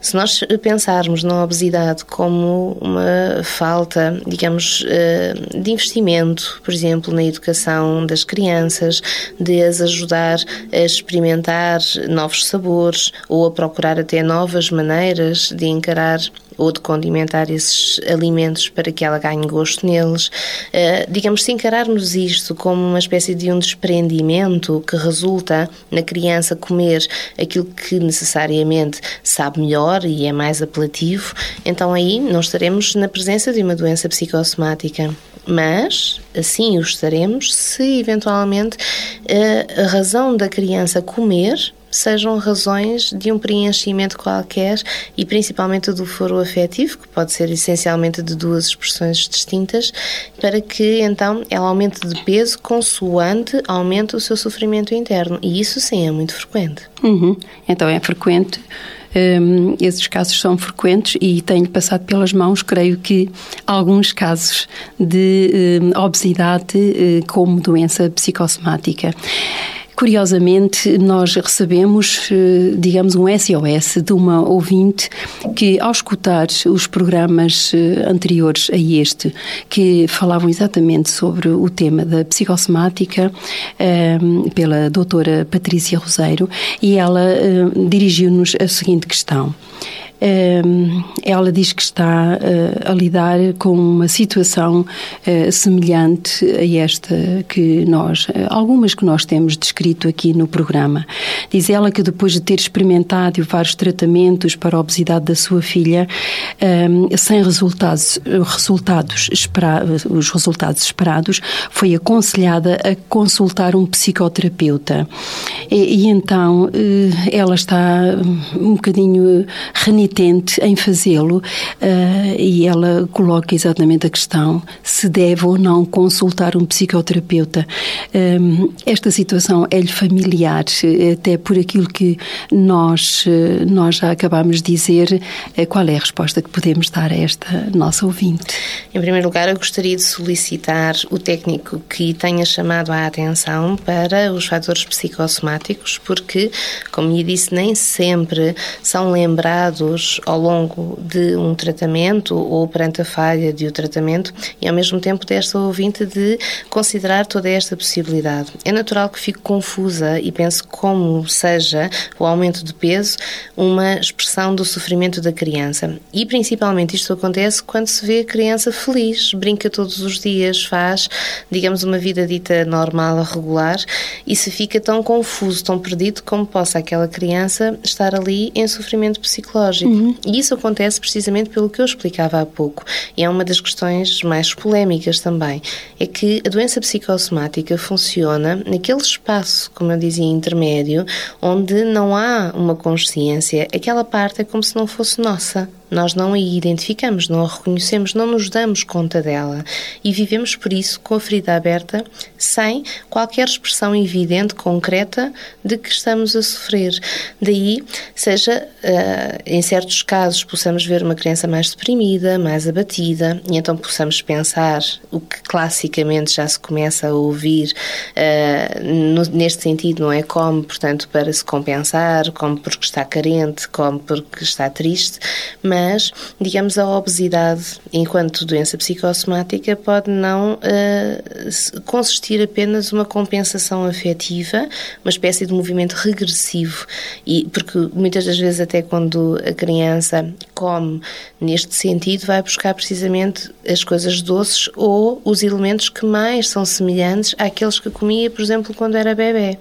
se 0.00 0.14
nós 0.14 0.40
pensarmos 0.62 1.24
na 1.24 1.42
obesidade 1.42 2.04
como 2.04 2.76
uma 2.80 3.42
falta, 3.42 4.20
digamos, 4.26 4.84
eh, 4.88 5.34
de 5.60 5.72
investimento, 5.72 6.60
por 6.64 6.72
exemplo, 6.72 7.12
na 7.12 7.24
educação 7.24 8.06
das 8.06 8.22
crianças, 8.22 9.02
de 9.40 9.62
as 9.62 9.80
ajudar 9.80 10.38
a 10.72 10.78
experimentar 10.78 11.80
novos 12.08 12.46
sabores 12.46 13.12
ou 13.28 13.46
a 13.46 13.50
procurar 13.50 13.98
até 13.98 14.22
novas 14.22 14.70
maneiras 14.70 15.50
de 15.50 15.66
encarar 15.66 16.20
ou 16.58 16.72
de 16.72 16.80
condimentar 16.80 17.48
esses 17.50 18.00
alimentos 18.06 18.68
para 18.68 18.92
que 18.92 19.04
ela 19.04 19.18
ganhe 19.18 19.46
gosto 19.46 19.86
neles. 19.86 20.26
Uh, 20.26 21.10
digamos, 21.10 21.44
se 21.44 21.52
encararmos 21.52 22.14
isto 22.14 22.54
como 22.54 22.82
uma 22.82 22.98
espécie 22.98 23.34
de 23.34 23.50
um 23.50 23.58
desprendimento 23.58 24.82
que 24.86 24.96
resulta 24.96 25.70
na 25.90 26.02
criança 26.02 26.56
comer 26.56 27.06
aquilo 27.40 27.64
que 27.64 27.98
necessariamente 28.00 29.00
sabe 29.22 29.60
melhor 29.60 30.04
e 30.04 30.26
é 30.26 30.32
mais 30.32 30.60
apelativo, 30.60 31.32
então 31.64 31.94
aí 31.94 32.18
não 32.20 32.40
estaremos 32.40 32.94
na 32.96 33.08
presença 33.08 33.52
de 33.52 33.62
uma 33.62 33.76
doença 33.76 34.08
psicossomática 34.08 35.14
mas 35.48 36.20
assim 36.36 36.76
o 36.76 36.82
estaremos 36.82 37.54
se 37.54 38.00
eventualmente 38.00 38.76
eh, 39.26 39.66
a 39.82 39.86
razão 39.86 40.36
da 40.36 40.46
criança 40.46 41.00
comer 41.00 41.72
sejam 41.90 42.36
razões 42.38 43.12
de 43.12 43.32
um 43.32 43.38
preenchimento 43.38 44.18
qualquer 44.18 44.80
e 45.16 45.24
principalmente 45.24 45.92
do 45.92 46.04
foro 46.04 46.38
afetivo, 46.38 46.98
que 46.98 47.08
pode 47.08 47.32
ser 47.32 47.50
essencialmente 47.50 48.22
de 48.22 48.34
duas 48.36 48.66
expressões 48.66 49.28
distintas, 49.28 49.92
para 50.40 50.60
que 50.60 51.00
então 51.00 51.42
ela 51.50 51.68
aumente 51.68 52.06
de 52.06 52.22
peso 52.24 52.58
consoante 52.58 53.62
aumente 53.66 54.16
o 54.16 54.20
seu 54.20 54.36
sofrimento 54.36 54.94
interno. 54.94 55.38
E 55.42 55.60
isso 55.60 55.80
sim 55.80 56.06
é 56.06 56.10
muito 56.10 56.34
frequente. 56.34 56.82
Uhum. 57.02 57.36
Então 57.68 57.88
é 57.88 57.98
frequente. 58.00 58.60
Um, 59.14 59.74
esses 59.80 60.06
casos 60.06 60.38
são 60.38 60.58
frequentes 60.58 61.16
e 61.20 61.40
tenho 61.40 61.68
passado 61.68 62.04
pelas 62.04 62.32
mãos, 62.32 62.62
creio 62.62 62.98
que, 62.98 63.30
alguns 63.66 64.12
casos 64.12 64.68
de 65.00 65.80
um, 65.82 65.98
obesidade 65.98 66.76
uh, 66.76 67.26
como 67.26 67.58
doença 67.60 68.10
psicossomática. 68.10 69.14
Curiosamente, 69.98 70.96
nós 70.96 71.34
recebemos, 71.34 72.30
eh, 72.30 72.76
digamos, 72.78 73.16
um 73.16 73.26
SOS 73.26 74.00
de 74.00 74.12
uma 74.12 74.40
ouvinte 74.48 75.10
que, 75.56 75.80
ao 75.80 75.90
escutar 75.90 76.46
os 76.66 76.86
programas 76.86 77.72
eh, 77.74 78.06
anteriores 78.08 78.70
a 78.72 78.76
este, 78.76 79.34
que 79.68 80.06
falavam 80.06 80.48
exatamente 80.48 81.10
sobre 81.10 81.48
o 81.48 81.68
tema 81.68 82.04
da 82.04 82.24
psicossomática, 82.24 83.32
eh, 83.76 84.18
pela 84.54 84.88
doutora 84.88 85.44
Patrícia 85.50 85.98
Roseiro, 85.98 86.48
e 86.80 86.96
ela 86.96 87.20
dirigiu-nos 87.88 88.54
a 88.54 88.68
seguinte 88.68 89.04
questão. 89.04 89.52
Ela 91.22 91.52
diz 91.52 91.72
que 91.72 91.82
está 91.82 92.38
eh, 92.40 92.90
a 92.90 92.92
lidar 92.92 93.38
com 93.56 93.72
uma 93.72 94.08
situação 94.08 94.84
eh, 95.24 95.50
semelhante 95.52 96.44
a 96.44 96.82
esta 96.82 97.14
que 97.48 97.84
nós, 97.84 98.26
eh, 98.34 98.46
algumas 98.50 98.94
que 98.94 99.04
nós 99.04 99.24
temos 99.24 99.56
descrito 99.56 100.08
aqui 100.08 100.32
no 100.32 100.48
programa. 100.48 101.06
Diz 101.50 101.70
ela 101.70 101.92
que 101.92 102.02
depois 102.02 102.32
de 102.32 102.40
ter 102.40 102.58
experimentado 102.58 103.44
vários 103.44 103.76
tratamentos 103.76 104.56
para 104.56 104.76
a 104.76 104.80
obesidade 104.80 105.26
da 105.26 105.34
sua 105.34 105.62
filha, 105.62 106.08
sem 107.16 107.42
resultados, 107.42 108.18
resultados 108.24 109.28
os 110.08 110.30
resultados 110.30 110.82
esperados, 110.82 111.40
foi 111.70 111.94
aconselhada 111.94 112.78
a 112.84 112.96
consultar 113.08 113.76
um 113.76 113.86
psicoterapeuta. 113.86 115.08
E, 115.70 115.76
e 115.76 116.06
então 116.08 116.70
ela 117.30 117.54
está 117.54 118.00
um 118.56 118.74
bocadinho 118.74 119.46
renitente 119.74 120.07
renitente 120.08 120.60
em 120.62 120.74
fazê-lo 120.74 121.36
uh, 121.36 122.36
e 122.38 122.66
ela 122.66 123.08
coloca 123.12 123.54
exatamente 123.54 124.06
a 124.06 124.10
questão 124.10 124.62
se 124.82 125.08
deve 125.08 125.44
ou 125.44 125.58
não 125.58 125.84
consultar 125.84 126.56
um 126.56 126.64
psicoterapeuta. 126.64 127.66
Eh, 128.12 128.38
esta 128.86 129.10
situação 129.10 129.66
é-lhe 129.70 129.88
familiar, 129.88 130.64
até 131.12 131.36
por 131.36 131.58
aquilo 131.58 131.86
que 131.86 132.16
nós, 132.50 133.24
eh, 133.26 133.64
nós 133.64 133.96
já 133.96 134.10
acabamos 134.10 134.62
de 134.62 134.72
dizer. 134.72 135.20
Qual 135.68 135.86
é 135.86 135.96
a 135.96 135.98
resposta 135.98 136.40
que 136.40 136.48
podemos 136.48 136.90
dar 136.90 137.12
a 137.12 137.16
esta 137.16 137.68
nossa 137.74 138.06
ouvinte? 138.06 138.44
Em 138.94 139.00
primeiro 139.00 139.26
lugar, 139.26 139.48
eu 139.48 139.56
gostaria 139.56 139.96
de 139.96 140.02
solicitar 140.02 140.94
o 141.10 141.18
técnico 141.18 141.80
que 141.88 142.14
tenha 142.14 142.44
chamado 142.44 142.90
a 142.90 143.06
atenção 143.06 143.76
para 143.76 144.32
os 144.32 144.46
fatores 144.46 144.84
psicossomáticos, 144.84 145.98
porque, 145.98 146.50
como 146.90 147.14
lhe 147.14 147.22
disse, 147.22 147.54
nem 147.54 147.74
sempre 147.74 148.54
são 148.82 149.10
lembrados 149.10 149.97
ao 150.26 150.38
longo 150.38 150.98
de 151.00 151.36
um 151.36 151.54
tratamento 151.54 152.36
ou 152.36 152.66
perante 152.66 153.02
a 153.02 153.04
falha 153.04 153.52
de 153.52 153.66
um 153.66 153.70
tratamento 153.70 154.32
e 154.60 154.68
ao 154.68 154.74
mesmo 154.74 155.00
tempo 155.00 155.24
desta 155.26 155.58
ouvinte 155.58 156.04
de 156.04 156.38
considerar 156.70 157.26
toda 157.26 157.48
esta 157.48 157.76
possibilidade. 157.76 158.52
É 158.64 158.72
natural 158.72 159.08
que 159.08 159.18
fique 159.18 159.38
confusa 159.38 160.20
e 160.20 160.30
pense 160.32 160.62
como 160.62 161.28
seja 161.28 161.90
o 162.18 162.24
aumento 162.24 162.64
de 162.64 162.74
peso 162.74 163.16
uma 163.56 163.94
expressão 163.94 164.54
do 164.54 164.64
sofrimento 164.64 165.20
da 165.20 165.32
criança. 165.32 165.98
E 166.12 166.24
principalmente 166.26 166.96
isto 166.96 167.12
acontece 167.12 167.62
quando 167.62 167.86
se 167.86 168.04
vê 168.04 168.20
a 168.20 168.24
criança 168.24 168.72
feliz, 168.72 169.32
brinca 169.34 169.68
todos 169.68 170.00
os 170.00 170.18
dias, 170.18 170.64
faz, 170.64 171.08
digamos, 171.50 171.82
uma 171.82 171.98
vida 171.98 172.26
dita 172.26 172.64
normal, 172.64 173.22
regular, 173.22 173.78
e 174.26 174.34
se 174.36 174.50
fica 174.50 174.80
tão 174.80 175.02
confuso, 175.02 175.64
tão 175.64 175.78
perdido 175.78 176.22
como 176.22 176.46
possa 176.46 176.78
aquela 176.78 177.08
criança 177.08 177.78
estar 177.82 178.14
ali 178.14 178.50
em 178.54 178.66
sofrimento 178.68 179.20
psicológico. 179.20 179.87
Uhum. 179.88 180.14
E 180.26 180.38
isso 180.38 180.52
acontece 180.52 181.00
precisamente 181.00 181.48
pelo 181.48 181.70
que 181.70 181.80
eu 181.80 181.84
explicava 181.84 182.40
há 182.40 182.44
pouco. 182.46 182.84
E 183.16 183.24
é 183.24 183.30
uma 183.30 183.42
das 183.42 183.58
questões 183.58 184.22
mais 184.22 184.52
polémicas 184.52 185.18
também. 185.20 185.62
É 185.98 186.06
que 186.06 186.42
a 186.46 186.50
doença 186.50 186.78
psicossomática 186.78 187.78
funciona 187.78 188.62
naquele 188.66 189.00
espaço, 189.00 189.70
como 189.74 189.90
eu 189.90 189.98
dizia, 189.98 190.26
intermédio, 190.26 191.06
onde 191.40 191.84
não 191.84 192.14
há 192.14 192.52
uma 192.54 192.76
consciência. 192.76 193.66
Aquela 193.74 194.04
parte 194.04 194.42
é 194.42 194.44
como 194.44 194.62
se 194.62 194.76
não 194.76 194.86
fosse 194.86 195.20
nossa 195.22 195.68
nós 195.90 196.14
não 196.14 196.32
a 196.32 196.38
identificamos, 196.38 197.28
não 197.28 197.44
a 197.44 197.48
reconhecemos, 197.48 198.14
não 198.14 198.26
nos 198.26 198.48
damos 198.50 198.82
conta 198.82 199.22
dela 199.22 199.64
e 200.02 200.12
vivemos 200.12 200.56
por 200.56 200.72
isso 200.72 201.00
com 201.00 201.14
a 201.14 201.20
ferida 201.20 201.54
aberta, 201.54 202.04
sem 202.36 202.82
qualquer 203.08 203.46
expressão 203.46 203.94
evidente, 203.94 204.54
concreta 204.54 205.32
de 205.64 205.76
que 205.76 205.90
estamos 205.90 206.36
a 206.36 206.42
sofrer. 206.42 206.98
Daí, 207.40 207.82
seja 208.14 208.66
uh, 208.84 209.42
em 209.46 209.62
certos 209.62 210.02
casos, 210.02 210.44
possamos 210.44 210.84
ver 210.84 211.02
uma 211.02 211.14
criança 211.14 211.46
mais 211.46 211.70
deprimida, 211.70 212.38
mais 212.38 212.68
abatida, 212.68 213.40
e 213.50 213.56
então 213.56 213.76
possamos 213.76 214.20
pensar 214.22 214.82
o 215.10 215.20
que 215.20 215.42
classicamente 215.42 216.34
já 216.34 216.46
se 216.46 216.58
começa 216.58 217.08
a 217.08 217.14
ouvir 217.14 217.72
uh, 218.16 218.82
no, 218.82 219.22
neste 219.24 219.62
sentido, 219.62 220.02
não 220.02 220.12
é? 220.12 220.22
Come, 220.22 220.62
portanto, 220.62 221.08
para 221.10 221.32
se 221.32 221.44
compensar, 221.44 222.30
come 222.32 222.60
porque 222.60 222.84
está 222.84 223.04
carente, 223.04 223.68
come 223.68 223.98
porque 223.98 224.44
está 224.44 224.68
triste, 224.68 225.18
mas, 225.62 225.77
digamos, 226.40 226.78
a 226.78 226.88
obesidade, 226.88 227.80
enquanto 227.92 228.44
doença 228.44 228.76
psicossomática, 228.76 229.76
pode 229.76 230.10
não 230.10 230.54
uh, 230.54 231.80
consistir 231.82 232.42
apenas 232.42 232.92
uma 232.92 233.04
compensação 233.04 233.84
afetiva, 233.84 234.68
uma 235.04 235.10
espécie 235.10 235.46
de 235.46 235.52
movimento 235.52 235.92
regressivo, 235.92 236.86
e 237.26 237.48
porque 237.52 237.78
muitas 237.92 238.24
das 238.24 238.38
vezes 238.38 238.60
até 238.60 238.82
quando 238.82 239.40
a 239.46 239.52
criança 239.52 240.32
come 240.54 241.00
neste 241.40 241.74
sentido, 241.74 242.26
vai 242.26 242.42
buscar 242.42 242.74
precisamente 242.74 243.50
as 243.66 243.84
coisas 243.84 244.20
doces 244.20 244.68
ou 244.74 245.22
os 245.24 245.42
elementos 245.42 245.88
que 245.88 246.04
mais 246.04 246.48
são 246.48 246.64
semelhantes 246.64 247.34
àqueles 247.38 247.78
que 247.78 247.90
comia, 247.90 248.28
por 248.28 248.42
exemplo, 248.42 248.74
quando 248.74 248.96
era 248.96 249.14
bebê. 249.14 249.58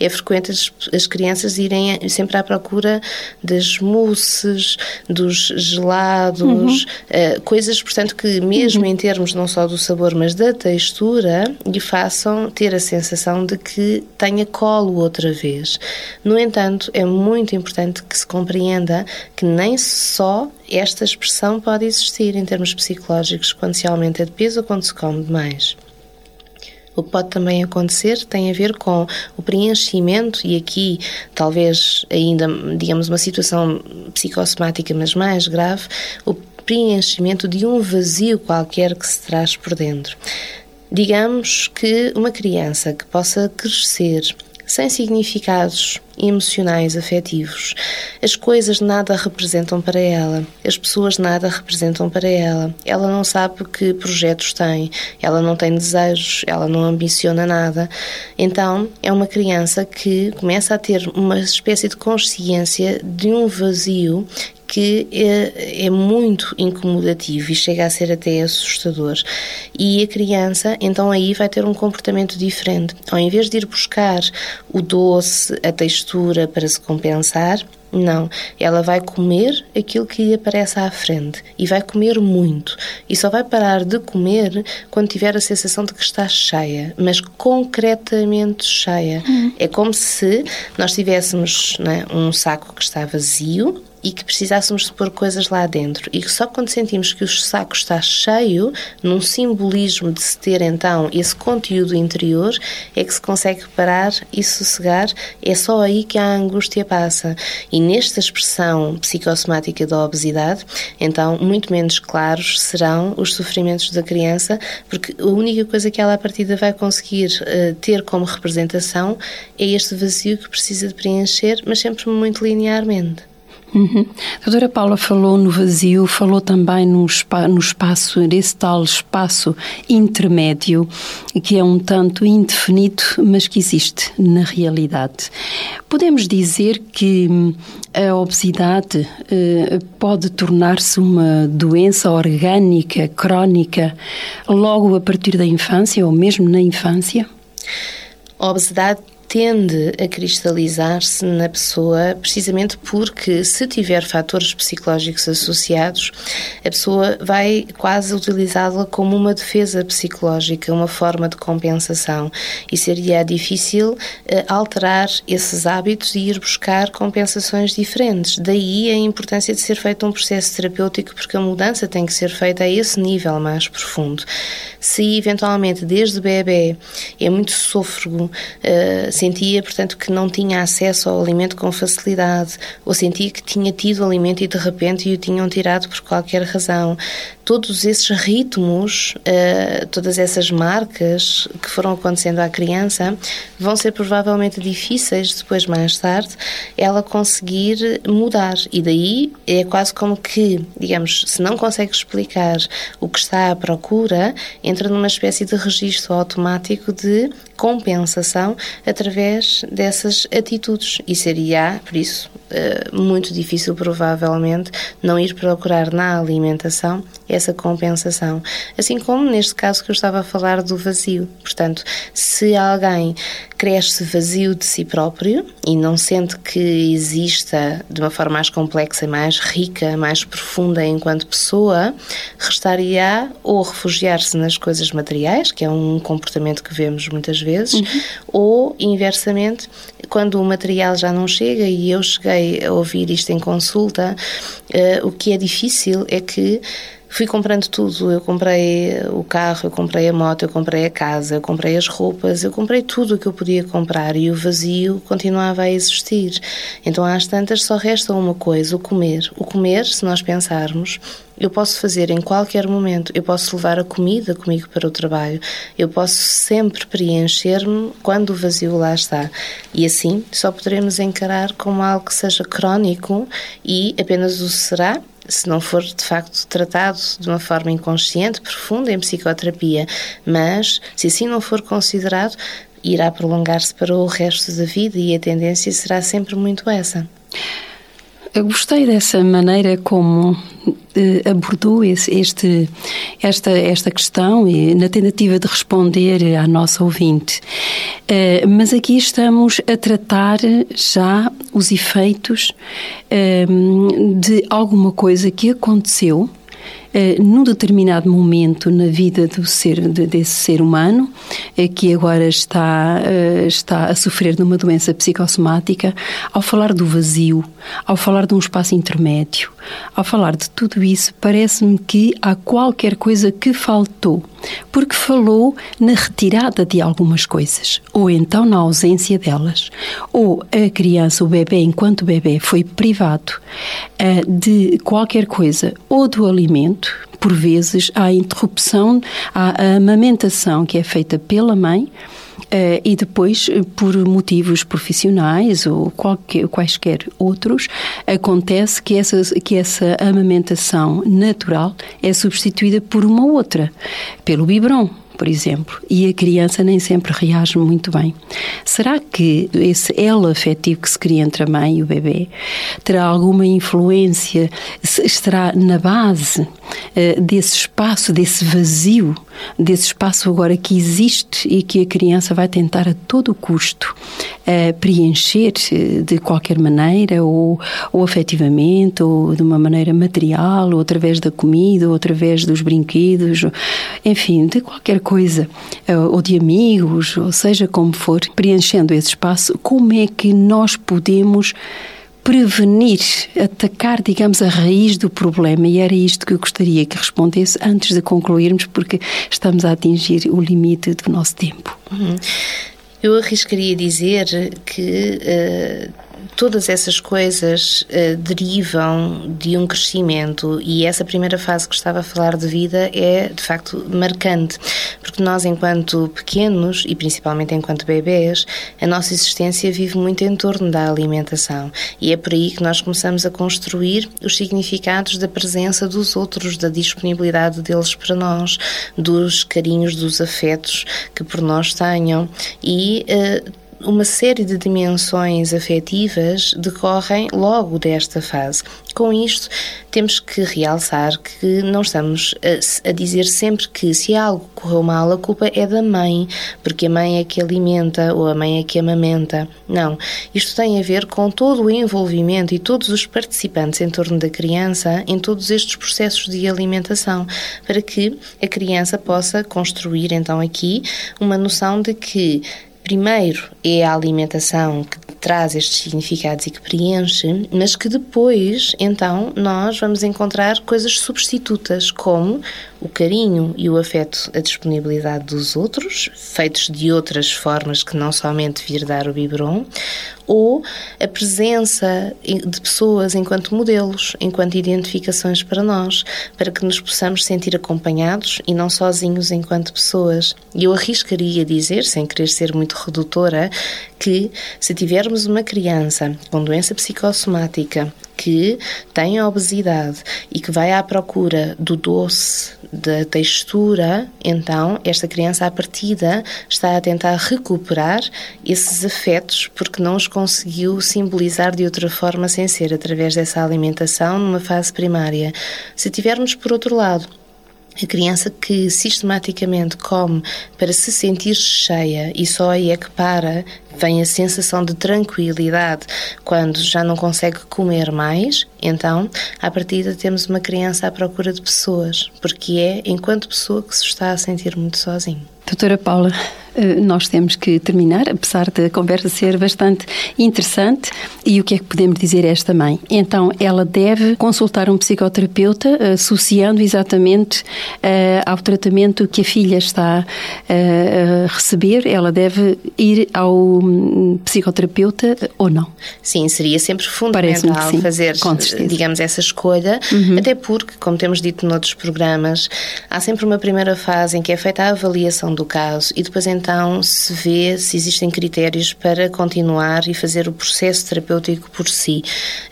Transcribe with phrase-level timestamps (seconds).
[0.00, 3.00] É frequente as, as crianças irem sempre à procura
[3.42, 4.76] das mousses,
[5.08, 7.36] dos gelados, uhum.
[7.36, 8.86] uh, coisas, portanto, que mesmo uhum.
[8.86, 13.56] em termos não só do sabor, mas da textura, lhe façam ter a sensação de
[13.58, 15.78] que tenha colo outra vez.
[16.24, 19.04] No entanto, é muito importante que se compreenda
[19.36, 24.60] que nem só esta expressão pode existir em termos psicológicos quando se aumenta de peso
[24.60, 25.76] ou quando se come demais.
[26.94, 30.98] O que pode também acontecer tem a ver com o preenchimento, e aqui
[31.34, 35.88] talvez ainda, digamos, uma situação psicossomática, mas mais grave,
[36.24, 40.16] o preenchimento de um vazio qualquer que se traz por dentro.
[40.90, 44.22] Digamos que uma criança que possa crescer
[44.72, 47.74] sem significados emocionais, afetivos.
[48.22, 52.74] As coisas nada representam para ela, as pessoas nada representam para ela.
[52.82, 57.86] Ela não sabe que projetos tem, ela não tem desejos, ela não ambiciona nada.
[58.38, 64.26] Então, é uma criança que começa a ter uma espécie de consciência de um vazio
[64.72, 69.18] que é, é, muito incomodativo e chega a ser até assustador.
[69.78, 72.96] E a criança, então, aí vai ter um comportamento diferente.
[73.10, 74.22] Ao invés de ir buscar
[74.72, 77.58] o doce, a textura para se compensar,
[77.92, 82.74] não, ela vai comer aquilo que lhe aparece à frente e vai comer muito.
[83.06, 87.20] E só vai parar de comer quando tiver a sensação de que está cheia, mas
[87.20, 89.22] concretamente cheia.
[89.28, 89.52] Uhum.
[89.58, 90.42] É como se
[90.78, 95.66] nós tivéssemos né, um saco que está vazio e que precisássemos de pôr coisas lá
[95.66, 96.10] dentro.
[96.12, 101.08] E só quando sentimos que o saco está cheio, num simbolismo de se ter então
[101.12, 102.54] esse conteúdo interior,
[102.96, 105.08] é que se consegue parar e sossegar.
[105.42, 107.36] É só aí que a angústia passa.
[107.70, 110.64] E nesta expressão psicossomática da obesidade,
[111.00, 116.14] então muito menos claros serão os sofrimentos da criança, porque a única coisa que ela
[116.14, 119.16] a partida vai conseguir uh, ter como representação
[119.58, 123.31] é este vazio que precisa de preencher, mas sempre muito linearmente.
[123.74, 124.04] Uhum.
[124.40, 127.06] A doutora Paula falou no vazio, falou também no,
[127.48, 129.56] no espaço, nesse tal espaço
[129.88, 130.86] intermédio,
[131.42, 135.30] que é um tanto indefinido, mas que existe na realidade.
[135.88, 137.54] Podemos dizer que hum,
[137.94, 143.96] a obesidade eh, pode tornar-se uma doença orgânica, crónica,
[144.48, 147.26] logo a partir da infância ou mesmo na infância?
[148.38, 149.00] A obesidade
[149.32, 156.12] tende a cristalizar-se na pessoa precisamente porque, se tiver fatores psicológicos associados,
[156.62, 162.30] a pessoa vai quase utilizá-la como uma defesa psicológica, uma forma de compensação.
[162.70, 163.98] E seria difícil uh,
[164.48, 168.36] alterar esses hábitos e ir buscar compensações diferentes.
[168.38, 172.28] Daí a importância de ser feito um processo terapêutico, porque a mudança tem que ser
[172.28, 174.24] feita a esse nível mais profundo.
[174.78, 176.76] Se eventualmente desde bebê
[177.18, 182.92] é muito sôfrego, uh, sentia, portanto, que não tinha acesso ao alimento com facilidade, ou
[182.92, 186.96] sentia que tinha tido alimento e de repente o tinham tirado por qualquer razão.
[187.44, 193.16] Todos esses ritmos, uh, todas essas marcas que foram acontecendo à criança,
[193.58, 196.30] vão ser provavelmente difíceis depois, mais tarde,
[196.76, 198.54] ela conseguir mudar.
[198.72, 202.58] E daí é quase como que, digamos, se não consegue explicar
[203.00, 210.26] o que está à procura, entra numa espécie de registro automático de compensação através dessas
[210.36, 211.00] atitudes.
[211.06, 214.70] E seria, por isso, eh, muito difícil, provavelmente,
[215.02, 218.42] não ir procurar na alimentação essa compensação.
[218.76, 221.28] Assim como neste caso que eu estava a falar do vazio.
[221.42, 223.14] Portanto, se alguém
[223.62, 226.58] cresce vazio de si próprio e não sente que
[226.92, 231.94] exista de uma forma mais complexa, mais rica, mais profunda enquanto pessoa,
[232.38, 238.02] restaria ou refugiar-se nas coisas materiais, que é um comportamento que vemos muitas vezes, uhum.
[238.32, 239.70] ou inversamente,
[240.08, 244.16] quando o material já não chega e eu cheguei a ouvir isto em consulta,
[244.74, 246.60] uh, o que é difícil é que
[247.12, 248.10] fui comprando tudo.
[248.10, 251.86] Eu comprei o carro, eu comprei a moto, eu comprei a casa, eu comprei as
[251.86, 256.40] roupas, eu comprei tudo o que eu podia comprar e o vazio continuava a existir.
[256.84, 259.30] Então, às tantas, só resta uma coisa: o comer.
[259.36, 260.98] O comer, se nós pensarmos,
[261.38, 263.12] eu posso fazer em qualquer momento.
[263.14, 265.38] Eu posso levar a comida comigo para o trabalho.
[265.78, 269.30] Eu posso sempre preencher-me quando o vazio lá está.
[269.74, 273.28] E assim só poderemos encarar como algo que seja crónico
[273.62, 278.92] e apenas o será se não for de facto tratado de uma forma inconsciente, profunda
[278.92, 279.86] em psicoterapia,
[280.26, 282.36] mas se assim não for considerado,
[282.82, 287.08] irá prolongar-se para o resto da vida e a tendência será sempre muito essa.
[288.34, 290.34] Eu gostei dessa maneira como
[290.96, 292.66] eh, abordou esse, este,
[293.22, 297.42] esta, esta questão e na tentativa de responder à nossa ouvinte.
[298.08, 300.38] Eh, mas aqui estamos a tratar
[300.74, 302.54] já os efeitos
[303.10, 303.44] eh,
[304.16, 306.30] de alguma coisa que aconteceu
[306.94, 311.10] uh, num determinado momento na vida do ser, de, desse ser humano,
[311.58, 315.94] uh, que agora está, uh, está a sofrer de uma doença psicossomática,
[316.32, 317.44] ao falar do vazio,
[317.86, 319.50] ao falar de um espaço intermédio,
[319.94, 324.22] ao falar de tudo isso, parece-me que há qualquer coisa que faltou,
[324.70, 329.70] porque falou na retirada de algumas coisas, ou então na ausência delas,
[330.12, 333.34] ou a criança, o bebê, enquanto bebê, foi privado
[334.26, 336.81] de qualquer coisa, ou do alimento,
[337.20, 339.00] por vezes, há interrupção,
[339.34, 341.90] a amamentação que é feita pela mãe.
[342.52, 347.66] Uh, e depois, por motivos profissionais ou qualquer, quaisquer outros,
[348.06, 353.72] acontece que essa, que essa amamentação natural é substituída por uma outra,
[354.22, 358.14] pelo biberon por exemplo, e a criança nem sempre reage muito bem.
[358.64, 362.28] Será que esse elo afetivo que se cria entre a mãe e o bebê
[362.84, 364.50] terá alguma influência,
[365.04, 369.14] estará na base uh, desse espaço, desse vazio,
[369.58, 373.94] desse espaço agora que existe e que a criança vai tentar a todo custo
[374.40, 377.60] uh, preencher eh, de qualquer maneira, ou,
[377.92, 383.44] ou afetivamente, ou de uma maneira material, ou através da comida, ou através dos brinquedos,
[384.04, 385.48] enfim, de qualquer coisa,
[385.86, 390.76] eh, ou de amigos, ou seja como for, preenchendo esse espaço, como é que nós
[390.76, 391.52] podemos
[392.24, 393.00] prevenir,
[393.38, 395.66] atacar, digamos, a raiz do problema.
[395.66, 400.28] E era isto que eu gostaria que respondesse antes de concluirmos, porque estamos a atingir
[400.30, 401.76] o limite do nosso tempo.
[401.90, 402.16] Uhum.
[403.02, 404.26] Eu arriscaria dizer
[404.64, 405.92] que uh,
[406.36, 412.02] todas essas coisas uh, derivam de um crescimento e essa primeira fase que estava a
[412.02, 414.58] falar de vida é de facto marcante,
[415.00, 418.46] porque nós, enquanto pequenos e principalmente enquanto bebês,
[418.80, 421.70] a nossa existência vive muito em torno da alimentação.
[422.00, 426.56] E é por aí que nós começamos a construir os significados da presença dos outros,
[426.56, 428.58] da disponibilidade deles para nós,
[428.96, 432.28] dos carinhos, dos afetos que por nós tenham.
[432.62, 438.62] E uh, uma série de dimensões afetivas decorrem logo desta fase.
[438.94, 439.48] Com isto,
[439.90, 445.10] temos que realçar que não estamos a, a, dizer sempre que se algo correu mal,
[445.12, 446.28] a culpa é da mãe,
[446.62, 449.48] porque a mãe é que alimenta ou a mãe é que amamenta.
[449.68, 449.98] Não.
[450.34, 454.28] Isto tem a ver com todo o envolvimento e todos os participantes em torno da
[454.28, 457.26] criança em todos estes processos de alimentação,
[457.66, 460.82] para que a criança possa construir então aqui
[461.20, 462.42] uma noção de que
[462.82, 469.32] primeiro é a alimentação que traz estes significados e que preenche, mas que depois, então,
[469.36, 472.40] nós vamos encontrar coisas substitutas, como
[472.82, 478.10] o carinho e o afeto, a disponibilidade dos outros, feitos de outras formas que não
[478.10, 479.64] somente vir dar o biberon,
[480.26, 480.64] ou
[480.98, 486.04] a presença de pessoas enquanto modelos, enquanto identificações para nós,
[486.36, 490.34] para que nos possamos sentir acompanhados e não sozinhos enquanto pessoas.
[490.54, 493.48] E eu arriscaria dizer, sem querer ser muito redutora,
[493.98, 497.92] que se tivermos uma criança com doença psicossomática
[498.22, 498.56] que
[498.94, 505.50] tem obesidade e que vai à procura do doce, da textura, então esta criança à
[505.50, 508.00] partida está a tentar recuperar
[508.46, 514.20] esses afetos porque não os conseguiu simbolizar de outra forma sem ser através dessa alimentação
[514.20, 515.32] numa fase primária.
[515.74, 517.08] Se tivermos por outro lado
[517.80, 520.22] A criança que sistematicamente come
[520.58, 523.44] para se sentir cheia e só aí é que para,
[523.78, 525.86] vem a sensação de tranquilidade
[526.24, 529.08] quando já não consegue comer mais, então,
[529.40, 533.84] à partida, temos uma criança à procura de pessoas, porque é enquanto pessoa que se
[533.84, 535.22] está a sentir muito sozinho.
[535.46, 536.12] Doutora Paula,
[536.80, 539.86] nós temos que terminar, apesar da conversa ser bastante
[540.18, 540.90] interessante.
[541.24, 542.78] E o que é que podemos dizer a esta mãe?
[542.90, 550.04] Então, ela deve consultar um psicoterapeuta, associando exatamente uh, ao tratamento que a filha está
[550.04, 551.86] uh, a receber.
[551.86, 555.66] Ela deve ir ao um, psicoterapeuta ou não?
[556.02, 558.16] Sim, seria sempre fundamental sim, fazer,
[558.68, 560.18] digamos, essa escolha, uhum.
[560.18, 562.48] até porque, como temos dito noutros programas,
[562.90, 566.26] há sempre uma primeira fase em que é feita a avaliação do caso e depois
[566.26, 566.41] então
[566.82, 572.02] se vê se existem critérios para continuar e fazer o processo terapêutico por si.